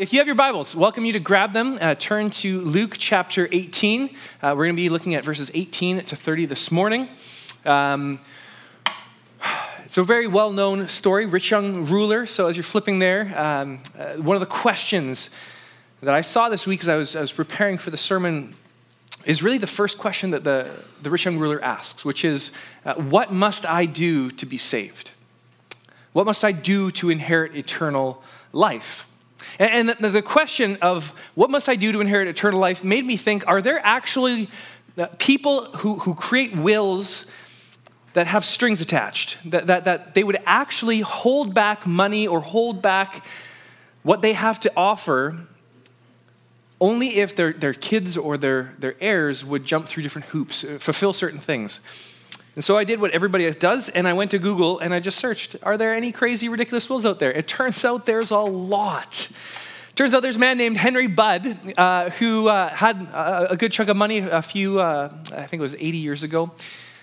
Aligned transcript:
if 0.00 0.14
you 0.14 0.18
have 0.18 0.26
your 0.26 0.34
Bibles, 0.34 0.74
welcome 0.74 1.04
you 1.04 1.12
to 1.12 1.20
grab 1.20 1.52
them. 1.52 1.76
Uh, 1.78 1.94
turn 1.94 2.30
to 2.30 2.62
Luke 2.62 2.94
chapter 2.96 3.50
18. 3.52 4.04
Uh, 4.06 4.54
we're 4.56 4.64
going 4.64 4.70
to 4.70 4.82
be 4.82 4.88
looking 4.88 5.14
at 5.14 5.26
verses 5.26 5.50
18 5.52 6.04
to 6.04 6.16
30 6.16 6.46
this 6.46 6.70
morning. 6.70 7.06
Um, 7.66 8.18
it's 9.84 9.98
a 9.98 10.02
very 10.02 10.26
well 10.26 10.52
known 10.52 10.88
story, 10.88 11.26
rich 11.26 11.50
young 11.50 11.84
ruler. 11.84 12.24
So, 12.24 12.48
as 12.48 12.56
you're 12.56 12.62
flipping 12.62 12.98
there, 12.98 13.38
um, 13.38 13.80
uh, 13.98 14.14
one 14.14 14.36
of 14.36 14.40
the 14.40 14.46
questions 14.46 15.28
that 16.00 16.14
I 16.14 16.22
saw 16.22 16.48
this 16.48 16.66
week 16.66 16.80
as 16.80 16.88
I 16.88 16.96
was, 16.96 17.14
I 17.14 17.20
was 17.20 17.32
preparing 17.32 17.76
for 17.76 17.90
the 17.90 17.98
sermon 17.98 18.54
is 19.26 19.42
really 19.42 19.58
the 19.58 19.66
first 19.66 19.98
question 19.98 20.30
that 20.30 20.44
the, 20.44 20.70
the 21.02 21.10
rich 21.10 21.26
young 21.26 21.36
ruler 21.36 21.62
asks, 21.62 22.06
which 22.06 22.24
is, 22.24 22.52
uh, 22.86 22.94
What 22.94 23.34
must 23.34 23.66
I 23.66 23.84
do 23.84 24.30
to 24.30 24.46
be 24.46 24.56
saved? 24.56 25.10
What 26.14 26.24
must 26.24 26.42
I 26.42 26.52
do 26.52 26.90
to 26.92 27.10
inherit 27.10 27.54
eternal 27.54 28.22
life? 28.54 29.06
And, 29.58 29.88
the, 29.88 30.10
the 30.10 30.22
question 30.22 30.78
of 30.80 31.10
what 31.34 31.50
must 31.50 31.68
I 31.68 31.76
do 31.76 31.92
to 31.92 32.00
inherit 32.00 32.28
eternal 32.28 32.60
life 32.60 32.84
made 32.84 33.04
me 33.04 33.16
think 33.16 33.44
are 33.46 33.60
there 33.62 33.80
actually 33.84 34.48
uh, 34.96 35.06
people 35.18 35.66
who, 35.76 35.98
who 36.00 36.14
create 36.14 36.56
wills 36.56 37.26
that 38.12 38.26
have 38.26 38.44
strings 38.44 38.80
attached, 38.80 39.38
that, 39.44 39.66
that, 39.68 39.84
that 39.84 40.14
they 40.14 40.24
would 40.24 40.38
actually 40.46 41.00
hold 41.00 41.54
back 41.54 41.86
money 41.86 42.26
or 42.26 42.40
hold 42.40 42.82
back 42.82 43.24
what 44.02 44.22
they 44.22 44.32
have 44.32 44.58
to 44.60 44.72
offer 44.76 45.36
only 46.80 47.18
if 47.18 47.36
their, 47.36 47.52
their 47.52 47.74
kids 47.74 48.16
or 48.16 48.38
their, 48.38 48.74
their 48.78 48.96
heirs 49.00 49.44
would 49.44 49.64
jump 49.64 49.86
through 49.86 50.02
different 50.02 50.28
hoops, 50.28 50.64
uh, 50.64 50.78
fulfill 50.80 51.12
certain 51.12 51.38
things. 51.38 51.80
And 52.56 52.64
so 52.64 52.76
I 52.76 52.84
did 52.84 53.00
what 53.00 53.12
everybody 53.12 53.50
does, 53.52 53.88
and 53.88 54.08
I 54.08 54.12
went 54.12 54.32
to 54.32 54.38
Google 54.38 54.80
and 54.80 54.92
I 54.92 55.00
just 55.00 55.18
searched, 55.18 55.56
are 55.62 55.76
there 55.76 55.94
any 55.94 56.10
crazy, 56.10 56.48
ridiculous 56.48 56.88
wills 56.88 57.06
out 57.06 57.20
there? 57.20 57.32
It 57.32 57.46
turns 57.46 57.84
out 57.84 58.06
there's 58.06 58.30
a 58.32 58.38
lot. 58.38 59.28
Turns 59.94 60.14
out 60.14 60.22
there's 60.22 60.36
a 60.36 60.40
man 60.40 60.58
named 60.58 60.76
Henry 60.76 61.06
Budd 61.06 61.76
uh, 61.78 62.10
who 62.10 62.48
uh, 62.48 62.68
had 62.70 63.00
a, 63.02 63.52
a, 63.52 63.56
good 63.56 63.70
chunk 63.70 63.88
of 63.88 63.96
money 63.96 64.18
a 64.18 64.42
few, 64.42 64.80
uh, 64.80 65.12
I 65.32 65.46
think 65.46 65.60
it 65.60 65.62
was 65.62 65.74
80 65.74 65.98
years 65.98 66.22
ago. 66.22 66.50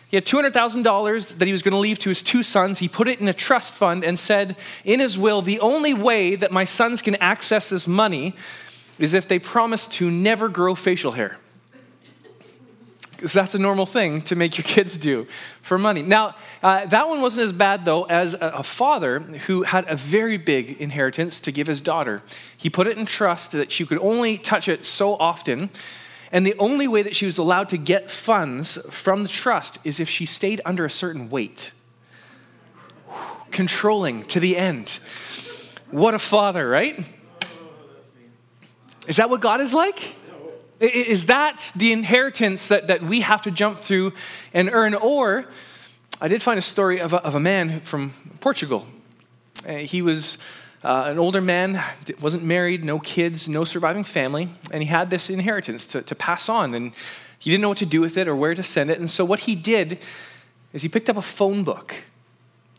He 0.10 0.16
had 0.16 0.26
$200,000 0.26 1.38
that 1.38 1.46
he 1.46 1.52
was 1.52 1.62
going 1.62 1.74
to 1.74 1.78
leave 1.78 2.00
to 2.00 2.10
his 2.10 2.22
two 2.24 2.42
sons. 2.42 2.80
He 2.80 2.88
put 2.88 3.08
it 3.08 3.20
in 3.20 3.28
a 3.28 3.34
trust 3.34 3.74
fund 3.74 4.04
and 4.04 4.18
said 4.18 4.56
in 4.86 5.00
his 5.00 5.18
will, 5.18 5.42
the 5.42 5.60
only 5.60 5.94
way 5.94 6.36
that 6.36 6.52
my 6.52 6.64
sons 6.64 7.02
can 7.02 7.16
access 7.16 7.70
this 7.70 7.88
money 7.88 8.34
is 9.00 9.14
if 9.14 9.28
they 9.28 9.38
promise 9.38 9.88
to 9.88 10.10
never 10.10 10.50
grow 10.50 10.76
facial 10.76 11.12
hair. 11.12 11.38
Because 13.18 13.34
that's 13.34 13.56
a 13.56 13.60
normal 13.60 13.88
thing 13.88 14.22
to 14.22 14.36
make 14.36 14.60
your 14.60 14.64
kids 14.64 14.96
do 14.96 15.26
for 15.64 15.80
money. 15.80 16.04
Now, 16.04 16.36
uh, 16.62 16.86
that 16.86 17.08
one 17.08 17.20
wasn't 17.20 17.46
as 17.46 17.52
bad, 17.52 17.84
though, 17.84 18.04
as 18.04 18.36
a, 18.36 18.54
a, 18.58 18.64
father 18.64 19.20
who 19.20 19.64
had 19.64 19.90
a 19.90 19.96
very 19.96 20.38
big 20.38 20.80
inheritance 20.80 21.40
to 21.40 21.52
give 21.52 21.66
his 21.66 21.82
daughter. 21.82 22.22
He 22.56 22.70
put 22.70 22.86
it 22.86 22.96
in 22.96 23.08
trust 23.08 23.54
that 23.54 23.72
she 23.72 23.88
could 23.88 23.98
only 23.98 24.38
touch 24.38 24.68
it 24.68 24.86
so 24.86 25.16
often. 25.16 25.72
And 26.32 26.46
the 26.46 26.54
only 26.60 26.88
way 26.88 27.02
that 27.02 27.16
she 27.16 27.26
was 27.26 27.40
allowed 27.40 27.70
to 27.70 27.78
get 27.78 28.12
funds 28.12 28.78
from 28.92 29.22
the 29.22 29.30
trust 29.30 29.80
is 29.84 30.00
if 30.00 30.08
she 30.08 30.28
stayed 30.28 30.62
under 30.64 30.86
a 30.86 30.90
certain 30.90 31.32
weight. 31.32 31.72
Controlling 33.50 34.26
to 34.26 34.40
the 34.40 34.56
end. 34.56 35.00
What 35.90 36.14
a 36.14 36.20
father, 36.20 36.70
right? 36.70 37.04
Is 39.08 39.16
that 39.16 39.32
what 39.32 39.42
God 39.42 39.60
is 39.60 39.74
like? 39.74 40.16
Is 40.80 41.26
that 41.26 41.72
the 41.76 41.92
inheritance 41.92 42.68
that, 42.68 42.88
that 42.88 43.02
we 43.02 43.22
have 43.22 43.42
to 43.44 43.52
jump 43.52 43.78
through 43.78 44.14
and 44.54 44.70
earn? 44.72 44.94
Or 44.94 45.48
I 46.22 46.28
did 46.28 46.44
find 46.44 46.60
a 46.60 46.64
story 46.64 47.00
of 47.00 47.14
a, 47.14 47.18
of 47.24 47.34
a 47.34 47.40
man 47.40 47.82
from 47.82 48.12
Portugal. 48.40 48.86
Uh, 49.68 49.74
he 49.74 50.04
was 50.04 50.38
uh, 50.84 51.06
an 51.08 51.18
older 51.18 51.42
man, 51.42 51.84
wasn't 52.22 52.44
married, 52.44 52.84
no 52.84 53.00
kids, 53.00 53.48
no 53.48 53.64
surviving 53.64 54.04
family, 54.04 54.50
and 54.72 54.84
he 54.84 54.90
had 54.90 55.10
this 55.10 55.30
inheritance 55.30 55.86
to, 55.88 56.04
to 56.04 56.14
pass 56.14 56.48
on. 56.48 56.76
And 56.76 56.92
he 57.40 57.50
didn't 57.50 57.62
know 57.62 57.70
what 57.70 57.80
to 57.80 57.86
do 57.86 58.02
with 58.02 58.18
it 58.18 58.28
or 58.28 58.36
where 58.36 58.54
to 58.54 58.64
send 58.64 58.92
it. 58.92 59.00
And 59.00 59.10
so 59.10 59.26
what 59.26 59.42
he 59.42 59.56
did 59.56 59.98
is 60.74 60.84
he 60.84 60.90
picked 60.90 61.10
up 61.10 61.18
a 61.18 61.24
phone 61.24 61.64
book 61.64 61.96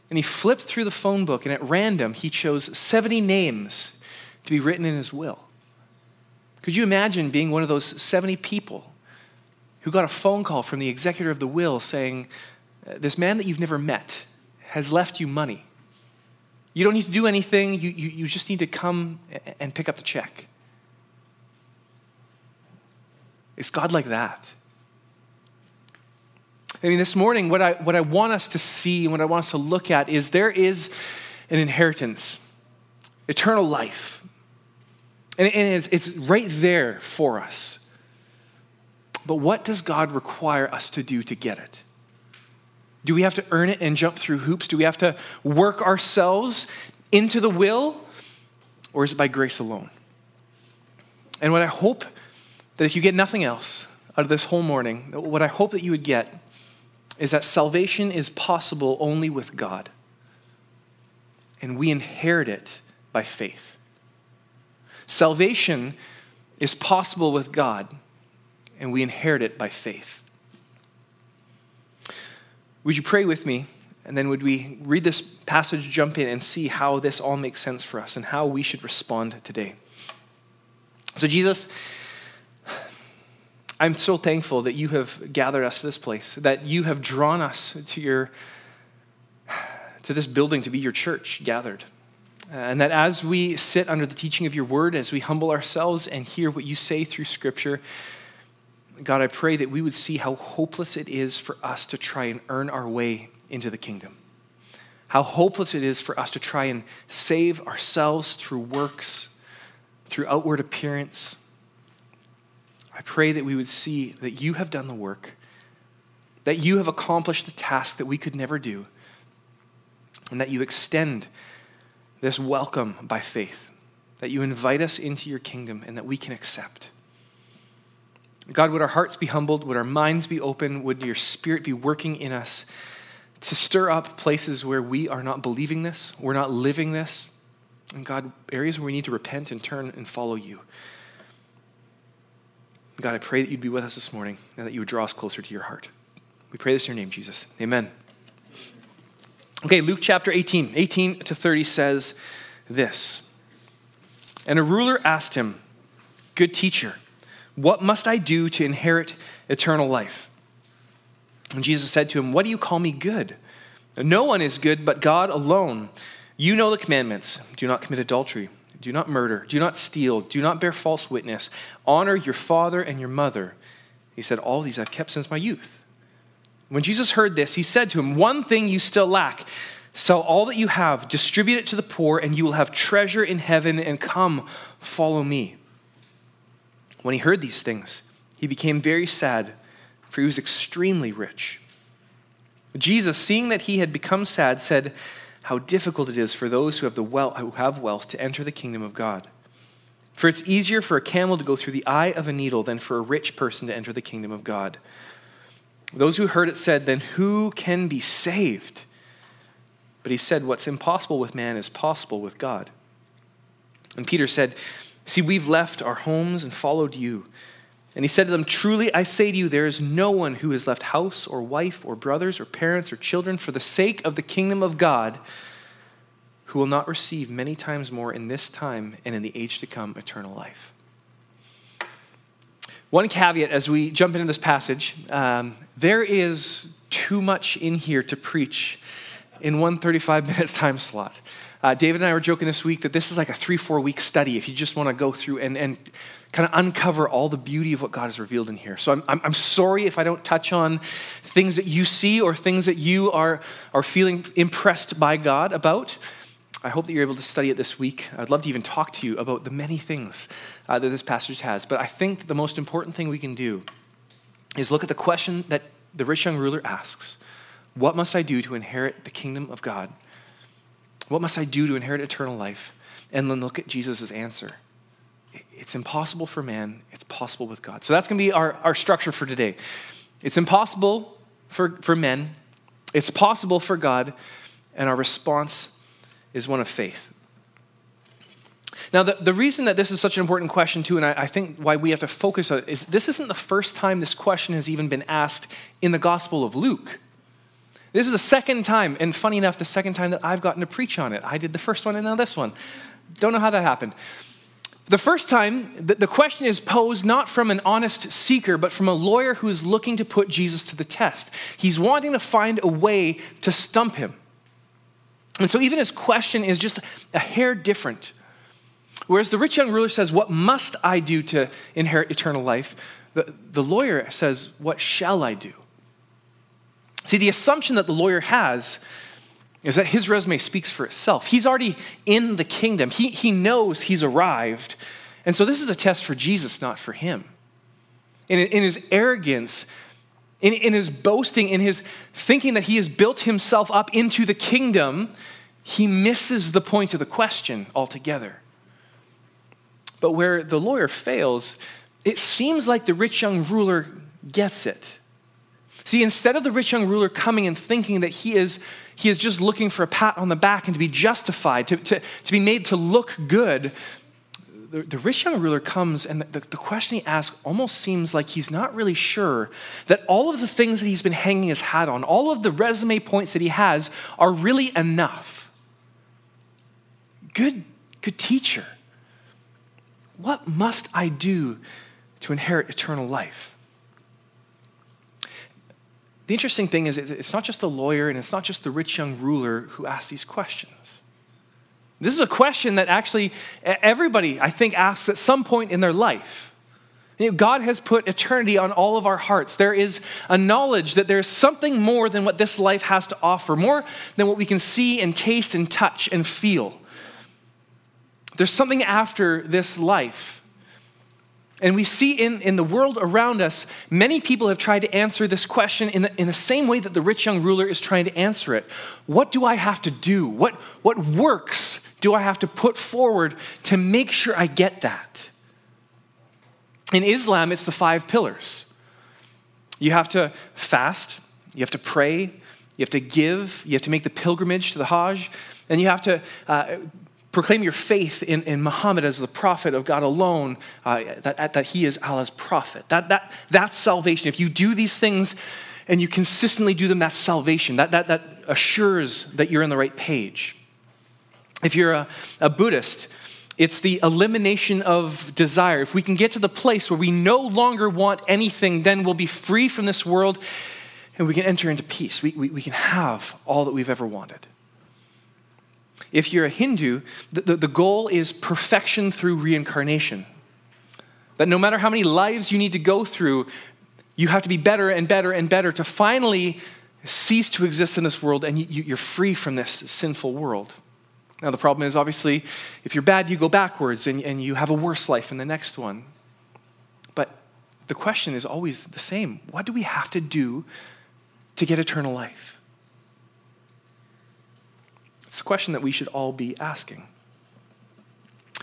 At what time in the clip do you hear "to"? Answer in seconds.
4.44-4.50, 17.06-17.10, 18.58-18.66, 28.48-28.58, 29.50-29.56, 40.90-41.02, 41.22-41.34, 43.34-43.44, 44.98-45.16, 85.80-85.86, 87.86-88.00, 90.02-90.14, 90.62-90.70, 101.86-101.98, 106.32-106.38, 133.42-133.54, 139.06-139.10, 145.40-145.52, 151.20-151.34, 158.50-158.64, 162.10-162.20, 177.90-177.98, 181.68-181.76, 198.08-198.20, 201.38-201.44, 203.68-203.74, 218.26-218.30, 219.32-219.36, 229.58-229.66, 238.02-238.16, 244.88-244.94, 257.14-257.22, 258.42-258.48, 258.94-259.06, 268.42-268.56, 271.68-271.76, 278.18-278.22, 292.00-292.08, 300.60-300.66, 309.98-310.04, 310.68-310.76, 312.12-312.18, 313.42-313.52, 321.24-321.48, 360.74-360.78, 361.68-361.76, 361.78-362.00, 362.24-362.32, 362.66-362.76, 382.20-382.32, 403.08-403.16, 414.82-414.94, 418.04-418.16, 419.82-419.90, 422.40-422.46, 423.64-423.76, 430.10-430.32, 431.70-431.78, 432.90-433.00, 433.82-433.90, 434.72-434.78, 436.02-436.22, 456.32-456.38, 472.72-472.78, 474.42-474.48, 475.72-475.84, 477.50-477.64, 490.10-490.20, 491.56-491.64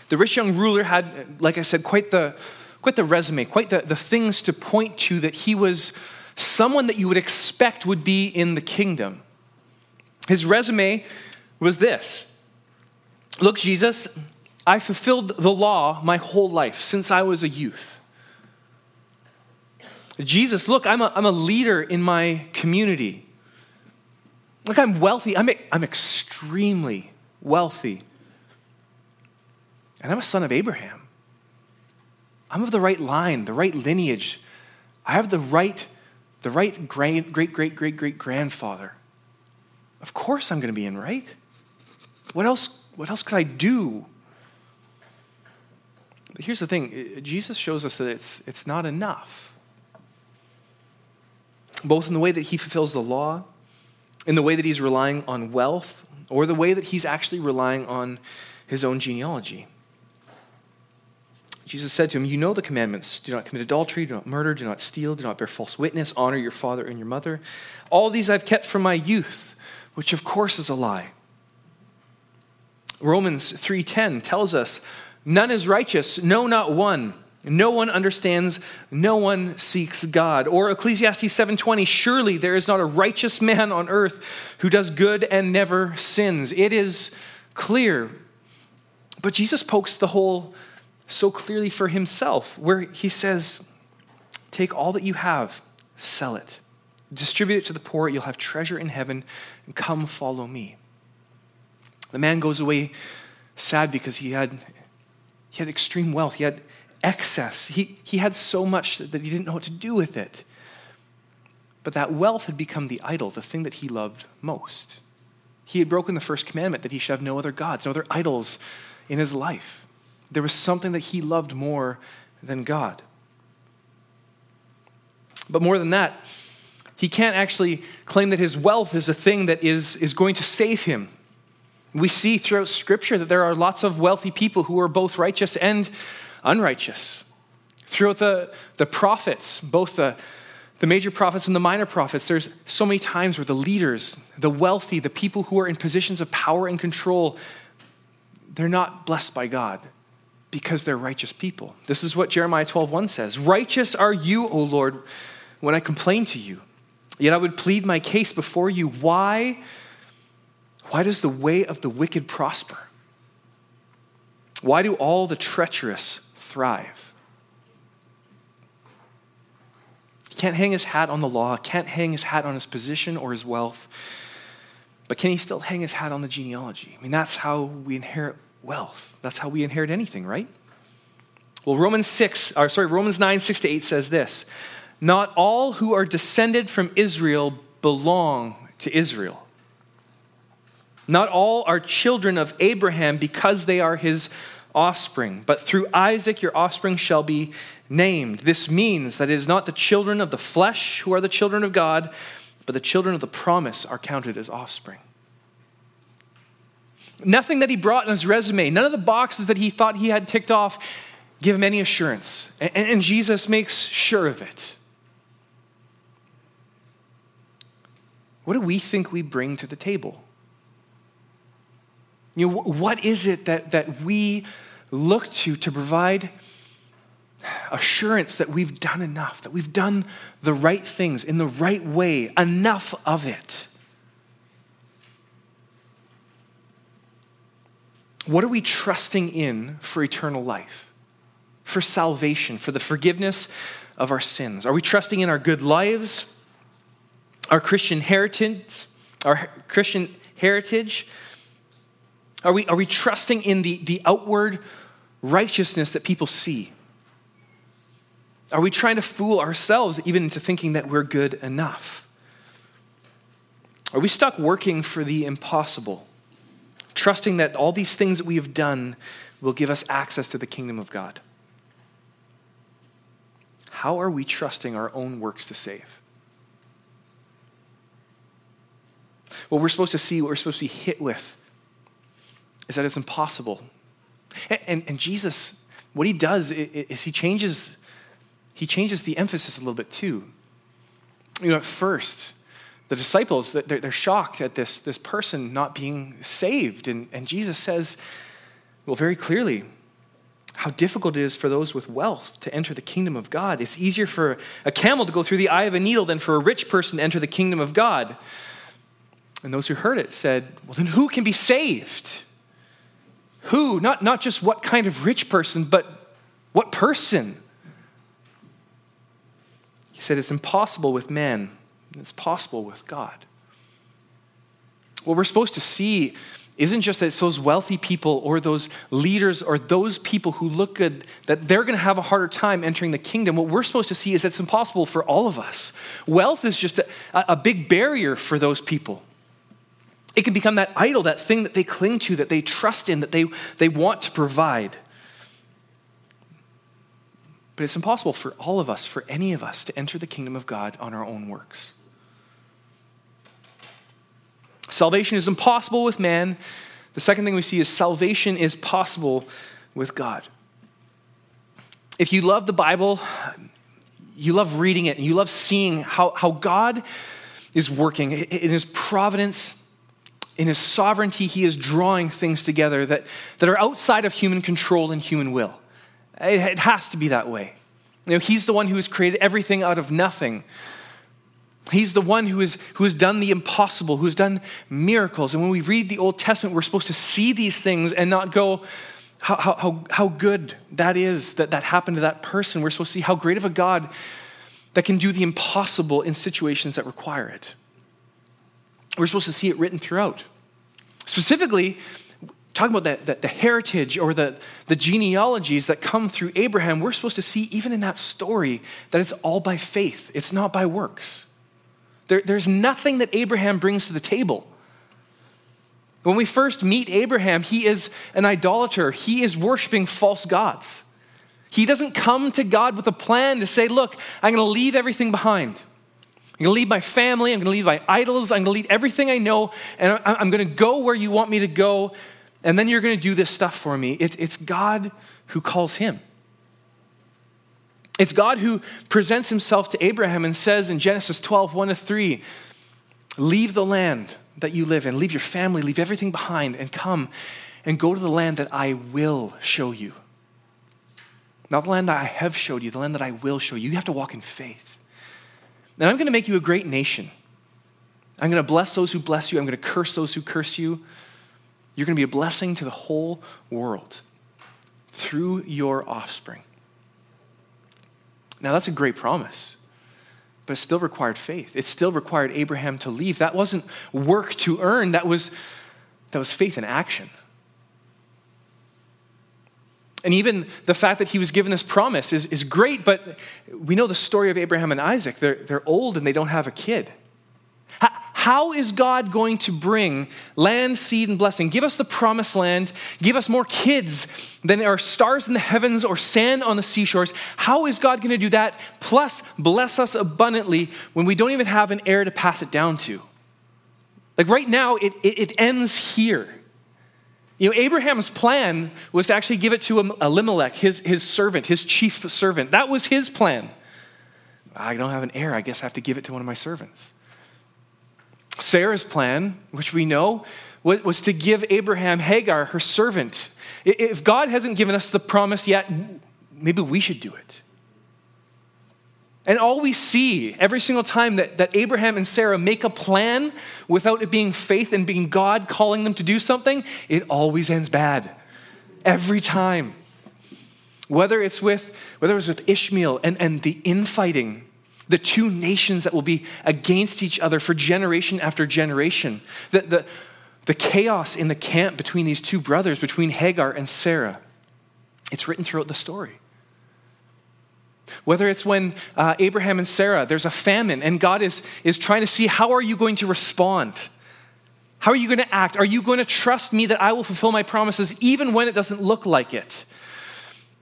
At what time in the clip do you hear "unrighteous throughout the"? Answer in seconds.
136.46-138.54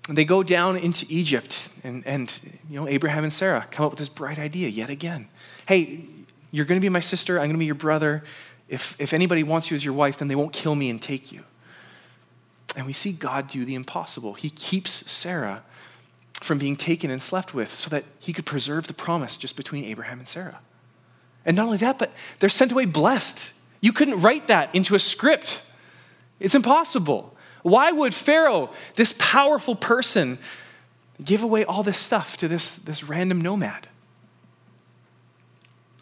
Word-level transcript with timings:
And 0.09 0.19
they 0.19 0.25
go 0.25 0.43
down 0.43 0.77
into 0.77 1.07
Egypt, 1.09 1.69
and, 1.83 2.07
and 2.07 2.39
you 2.69 2.79
know, 2.79 2.87
Abraham 2.87 3.25
and 3.25 3.33
Sarah 3.33 3.67
come 3.71 3.87
up 3.87 3.93
with 3.93 3.99
this 3.99 4.09
bright 4.09 4.39
idea 4.39 4.69
yet 4.69 4.91
again. 4.91 5.29
Hey, 5.67 6.05
you're 6.51 6.67
going 6.67 6.79
to 6.79 6.85
be 6.85 6.91
my 6.91 7.01
sister, 7.01 7.39
I'm 7.39 7.47
going 7.47 7.55
to 7.55 7.59
be 7.59 7.65
your 7.65 7.75
brother. 7.75 8.23
If, 8.69 9.01
if 9.01 9.13
anybody 9.13 9.43
wants 9.43 9.71
you 9.71 9.75
as 9.75 9.85
your 9.85 9.95
wife, 9.95 10.19
then 10.19 10.29
they 10.29 10.35
won't 10.35 10.53
kill 10.53 10.75
me 10.75 10.91
and 10.91 11.01
take 11.01 11.33
you. 11.33 11.43
And 12.77 12.87
we 12.87 12.93
see 12.93 13.13
God 13.13 13.49
do 13.49 13.65
the 13.65 13.75
impossible. 13.75 14.35
He 14.35 14.51
keeps 14.51 15.11
Sarah 15.11 15.63
from 16.45 16.59
being 16.59 16.77
taken 16.77 17.11
and 17.11 17.23
slept 17.23 17.55
with 17.55 17.71
so 17.71 17.89
that 17.91 18.05
he 18.21 18.33
could 18.33 18.47
preserve 18.47 18.87
the 18.87 18.93
promise 18.93 19.37
just 19.37 19.57
between 19.57 19.85
Abraham 19.85 20.19
and 20.19 20.29
Sarah. 20.29 20.61
And 21.45 21.57
not 21.57 21.67
only 21.67 21.79
that, 21.79 21.99
but 21.99 22.13
they're 22.39 22.49
sent 22.49 22.73
away 22.73 22.85
blessed. 22.85 23.53
You 23.81 23.93
couldn't 23.93 24.21
write 24.21 24.49
that 24.49 24.75
into 24.75 24.95
a 24.95 24.99
script, 24.99 25.63
it's 26.41 26.55
impossible. 26.55 27.35
Why 27.63 27.93
would 27.93 28.13
Pharaoh, 28.13 28.71
this 28.97 29.15
powerful 29.19 29.75
person, 29.75 30.39
give 31.25 31.43
away 31.43 31.65
all 31.65 31.83
this 31.83 31.97
stuff 31.97 32.37
to 32.39 32.49
this, 32.49 32.77
this 32.77 33.03
random 33.05 33.41
nomad? 33.41 33.89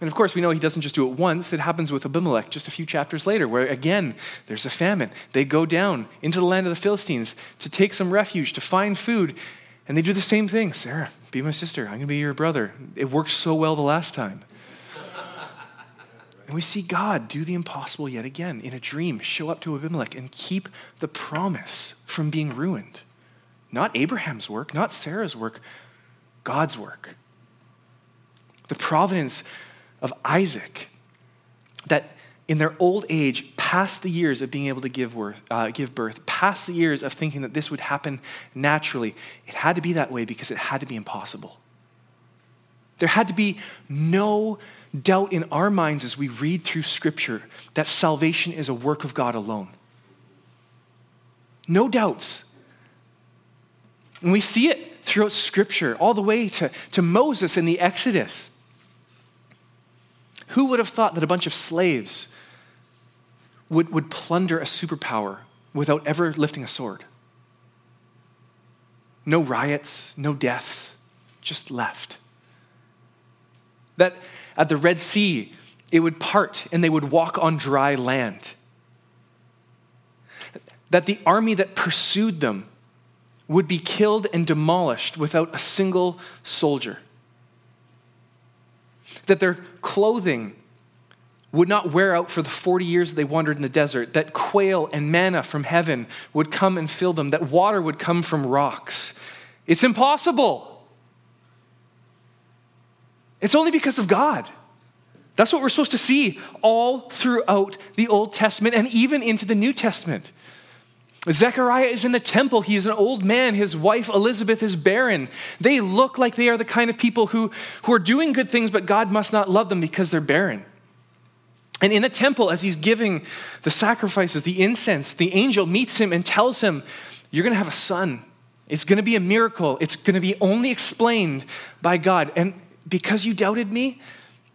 And 0.00 0.08
of 0.08 0.16
course, 0.16 0.34
we 0.34 0.40
know 0.40 0.50
he 0.50 0.58
doesn't 0.58 0.82
just 0.82 0.96
do 0.96 1.08
it 1.08 1.16
once. 1.16 1.52
It 1.52 1.60
happens 1.60 1.92
with 1.92 2.04
Abimelech 2.04 2.50
just 2.50 2.66
a 2.66 2.72
few 2.72 2.84
chapters 2.84 3.24
later, 3.24 3.46
where 3.46 3.68
again, 3.68 4.16
there's 4.46 4.66
a 4.66 4.70
famine. 4.70 5.12
They 5.32 5.44
go 5.44 5.64
down 5.64 6.08
into 6.20 6.40
the 6.40 6.46
land 6.46 6.66
of 6.66 6.72
the 6.72 6.80
Philistines 6.80 7.36
to 7.60 7.70
take 7.70 7.94
some 7.94 8.10
refuge, 8.12 8.52
to 8.54 8.60
find 8.60 8.98
food. 8.98 9.38
And 9.88 9.96
they 9.96 10.02
do 10.02 10.12
the 10.12 10.20
same 10.20 10.48
thing 10.48 10.72
Sarah, 10.72 11.10
be 11.30 11.42
my 11.42 11.50
sister. 11.50 11.82
I'm 11.82 11.90
going 11.90 12.00
to 12.00 12.06
be 12.06 12.18
your 12.18 12.34
brother. 12.34 12.72
It 12.94 13.10
worked 13.10 13.30
so 13.30 13.54
well 13.54 13.74
the 13.74 13.82
last 13.82 14.14
time. 14.14 14.42
and 16.46 16.54
we 16.54 16.60
see 16.60 16.82
God 16.82 17.28
do 17.28 17.44
the 17.44 17.54
impossible 17.54 18.08
yet 18.08 18.24
again 18.24 18.60
in 18.60 18.72
a 18.72 18.80
dream, 18.80 19.18
show 19.18 19.48
up 19.48 19.60
to 19.60 19.74
Abimelech 19.74 20.14
and 20.14 20.30
keep 20.30 20.68
the 21.00 21.08
promise 21.08 21.94
from 22.04 22.30
being 22.30 22.54
ruined. 22.54 23.00
Not 23.70 23.96
Abraham's 23.96 24.50
work, 24.50 24.74
not 24.74 24.92
Sarah's 24.92 25.34
work, 25.34 25.60
God's 26.44 26.76
work. 26.76 27.16
The 28.68 28.74
providence 28.74 29.42
of 30.00 30.12
Isaac 30.24 30.90
that 31.86 32.10
in 32.48 32.58
their 32.58 32.74
old 32.78 33.06
age, 33.08 33.51
past 33.72 34.02
the 34.02 34.10
years 34.10 34.42
of 34.42 34.50
being 34.50 34.66
able 34.66 34.82
to 34.82 34.88
give, 34.90 35.14
worth, 35.14 35.40
uh, 35.50 35.70
give 35.70 35.94
birth, 35.94 36.26
past 36.26 36.66
the 36.66 36.74
years 36.74 37.02
of 37.02 37.10
thinking 37.10 37.40
that 37.40 37.54
this 37.54 37.70
would 37.70 37.80
happen 37.80 38.20
naturally, 38.54 39.14
it 39.46 39.54
had 39.54 39.76
to 39.76 39.80
be 39.80 39.94
that 39.94 40.12
way 40.12 40.26
because 40.26 40.50
it 40.50 40.58
had 40.58 40.78
to 40.78 40.86
be 40.86 40.94
impossible. 40.94 41.58
There 42.98 43.08
had 43.08 43.28
to 43.28 43.34
be 43.34 43.58
no 43.88 44.58
doubt 45.00 45.32
in 45.32 45.44
our 45.50 45.70
minds 45.70 46.04
as 46.04 46.18
we 46.18 46.28
read 46.28 46.60
through 46.60 46.82
Scripture 46.82 47.44
that 47.72 47.86
salvation 47.86 48.52
is 48.52 48.68
a 48.68 48.74
work 48.74 49.04
of 49.04 49.14
God 49.14 49.34
alone. 49.34 49.68
No 51.66 51.88
doubts. 51.88 52.44
And 54.20 54.32
we 54.32 54.40
see 54.40 54.68
it 54.68 55.02
throughout 55.02 55.32
Scripture, 55.32 55.96
all 55.96 56.12
the 56.12 56.20
way 56.20 56.50
to, 56.50 56.70
to 56.90 57.00
Moses 57.00 57.56
in 57.56 57.64
the 57.64 57.80
Exodus. 57.80 58.50
Who 60.48 60.66
would 60.66 60.78
have 60.78 60.90
thought 60.90 61.14
that 61.14 61.24
a 61.24 61.26
bunch 61.26 61.46
of 61.46 61.54
slaves 61.54 62.28
would, 63.72 63.90
would 63.90 64.10
plunder 64.10 64.58
a 64.58 64.64
superpower 64.64 65.38
without 65.74 66.06
ever 66.06 66.32
lifting 66.34 66.62
a 66.62 66.68
sword? 66.68 67.04
No 69.24 69.40
riots, 69.40 70.14
no 70.16 70.34
deaths, 70.34 70.96
just 71.40 71.70
left. 71.70 72.18
That 73.96 74.14
at 74.56 74.68
the 74.68 74.76
Red 74.76 75.00
Sea, 75.00 75.52
it 75.90 76.00
would 76.00 76.20
part 76.20 76.66
and 76.72 76.82
they 76.82 76.90
would 76.90 77.10
walk 77.10 77.38
on 77.38 77.56
dry 77.56 77.94
land. 77.94 78.54
That 80.90 81.06
the 81.06 81.18
army 81.24 81.54
that 81.54 81.74
pursued 81.74 82.40
them 82.40 82.66
would 83.48 83.66
be 83.66 83.78
killed 83.78 84.26
and 84.32 84.46
demolished 84.46 85.16
without 85.16 85.54
a 85.54 85.58
single 85.58 86.18
soldier 86.44 86.98
that 89.26 89.40
their 89.40 89.54
clothing 89.80 90.54
would 91.52 91.68
not 91.68 91.92
wear 91.92 92.16
out 92.16 92.30
for 92.30 92.40
the 92.42 92.48
40 92.48 92.84
years 92.84 93.14
they 93.14 93.24
wandered 93.24 93.56
in 93.56 93.62
the 93.62 93.68
desert, 93.68 94.14
that 94.14 94.32
quail 94.32 94.88
and 94.92 95.12
manna 95.12 95.42
from 95.42 95.64
heaven 95.64 96.06
would 96.32 96.50
come 96.50 96.78
and 96.78 96.90
fill 96.90 97.12
them, 97.12 97.28
that 97.28 97.50
water 97.50 97.80
would 97.80 97.98
come 97.98 98.22
from 98.22 98.46
rocks. 98.46 99.12
It's 99.66 99.84
impossible. 99.84 100.86
It's 103.40 103.54
only 103.54 103.70
because 103.70 103.98
of 103.98 104.08
God. 104.08 104.48
That's 105.36 105.52
what 105.52 105.62
we're 105.62 105.68
supposed 105.68 105.90
to 105.92 105.98
see 105.98 106.38
all 106.62 107.10
throughout 107.10 107.76
the 107.96 108.08
Old 108.08 108.32
Testament 108.32 108.74
and 108.74 108.88
even 108.88 109.22
into 109.22 109.44
the 109.44 109.54
New 109.54 109.72
Testament. 109.72 110.32
Zechariah 111.30 111.86
is 111.86 112.04
in 112.04 112.12
the 112.12 112.20
temple. 112.20 112.62
He 112.62 112.74
is 112.76 112.86
an 112.86 112.92
old 112.92 113.24
man. 113.24 113.54
His 113.54 113.76
wife 113.76 114.08
Elizabeth 114.08 114.62
is 114.62 114.74
barren. 114.74 115.28
They 115.60 115.80
look 115.80 116.18
like 116.18 116.34
they 116.34 116.48
are 116.48 116.56
the 116.56 116.64
kind 116.64 116.90
of 116.90 116.98
people 116.98 117.28
who, 117.28 117.50
who 117.84 117.92
are 117.92 118.00
doing 118.00 118.32
good 118.32 118.48
things, 118.48 118.70
but 118.70 118.86
God 118.86 119.12
must 119.12 119.32
not 119.32 119.48
love 119.48 119.68
them 119.68 119.80
because 119.80 120.10
they're 120.10 120.20
barren. 120.20 120.64
And 121.82 121.92
in 121.92 122.00
the 122.00 122.08
temple, 122.08 122.50
as 122.50 122.62
he's 122.62 122.76
giving 122.76 123.26
the 123.62 123.70
sacrifices, 123.70 124.44
the 124.44 124.62
incense, 124.62 125.12
the 125.12 125.34
angel 125.34 125.66
meets 125.66 125.98
him 125.98 126.12
and 126.12 126.24
tells 126.24 126.60
him, 126.60 126.82
You're 127.30 127.42
going 127.42 127.52
to 127.52 127.58
have 127.58 127.68
a 127.68 127.72
son. 127.72 128.24
It's 128.68 128.84
going 128.84 128.96
to 128.96 129.02
be 129.02 129.16
a 129.16 129.20
miracle. 129.20 129.76
It's 129.80 129.96
going 129.96 130.14
to 130.14 130.20
be 130.20 130.36
only 130.40 130.70
explained 130.70 131.44
by 131.82 131.98
God. 131.98 132.32
And 132.36 132.54
because 132.88 133.26
you 133.26 133.34
doubted 133.34 133.70
me, 133.70 134.00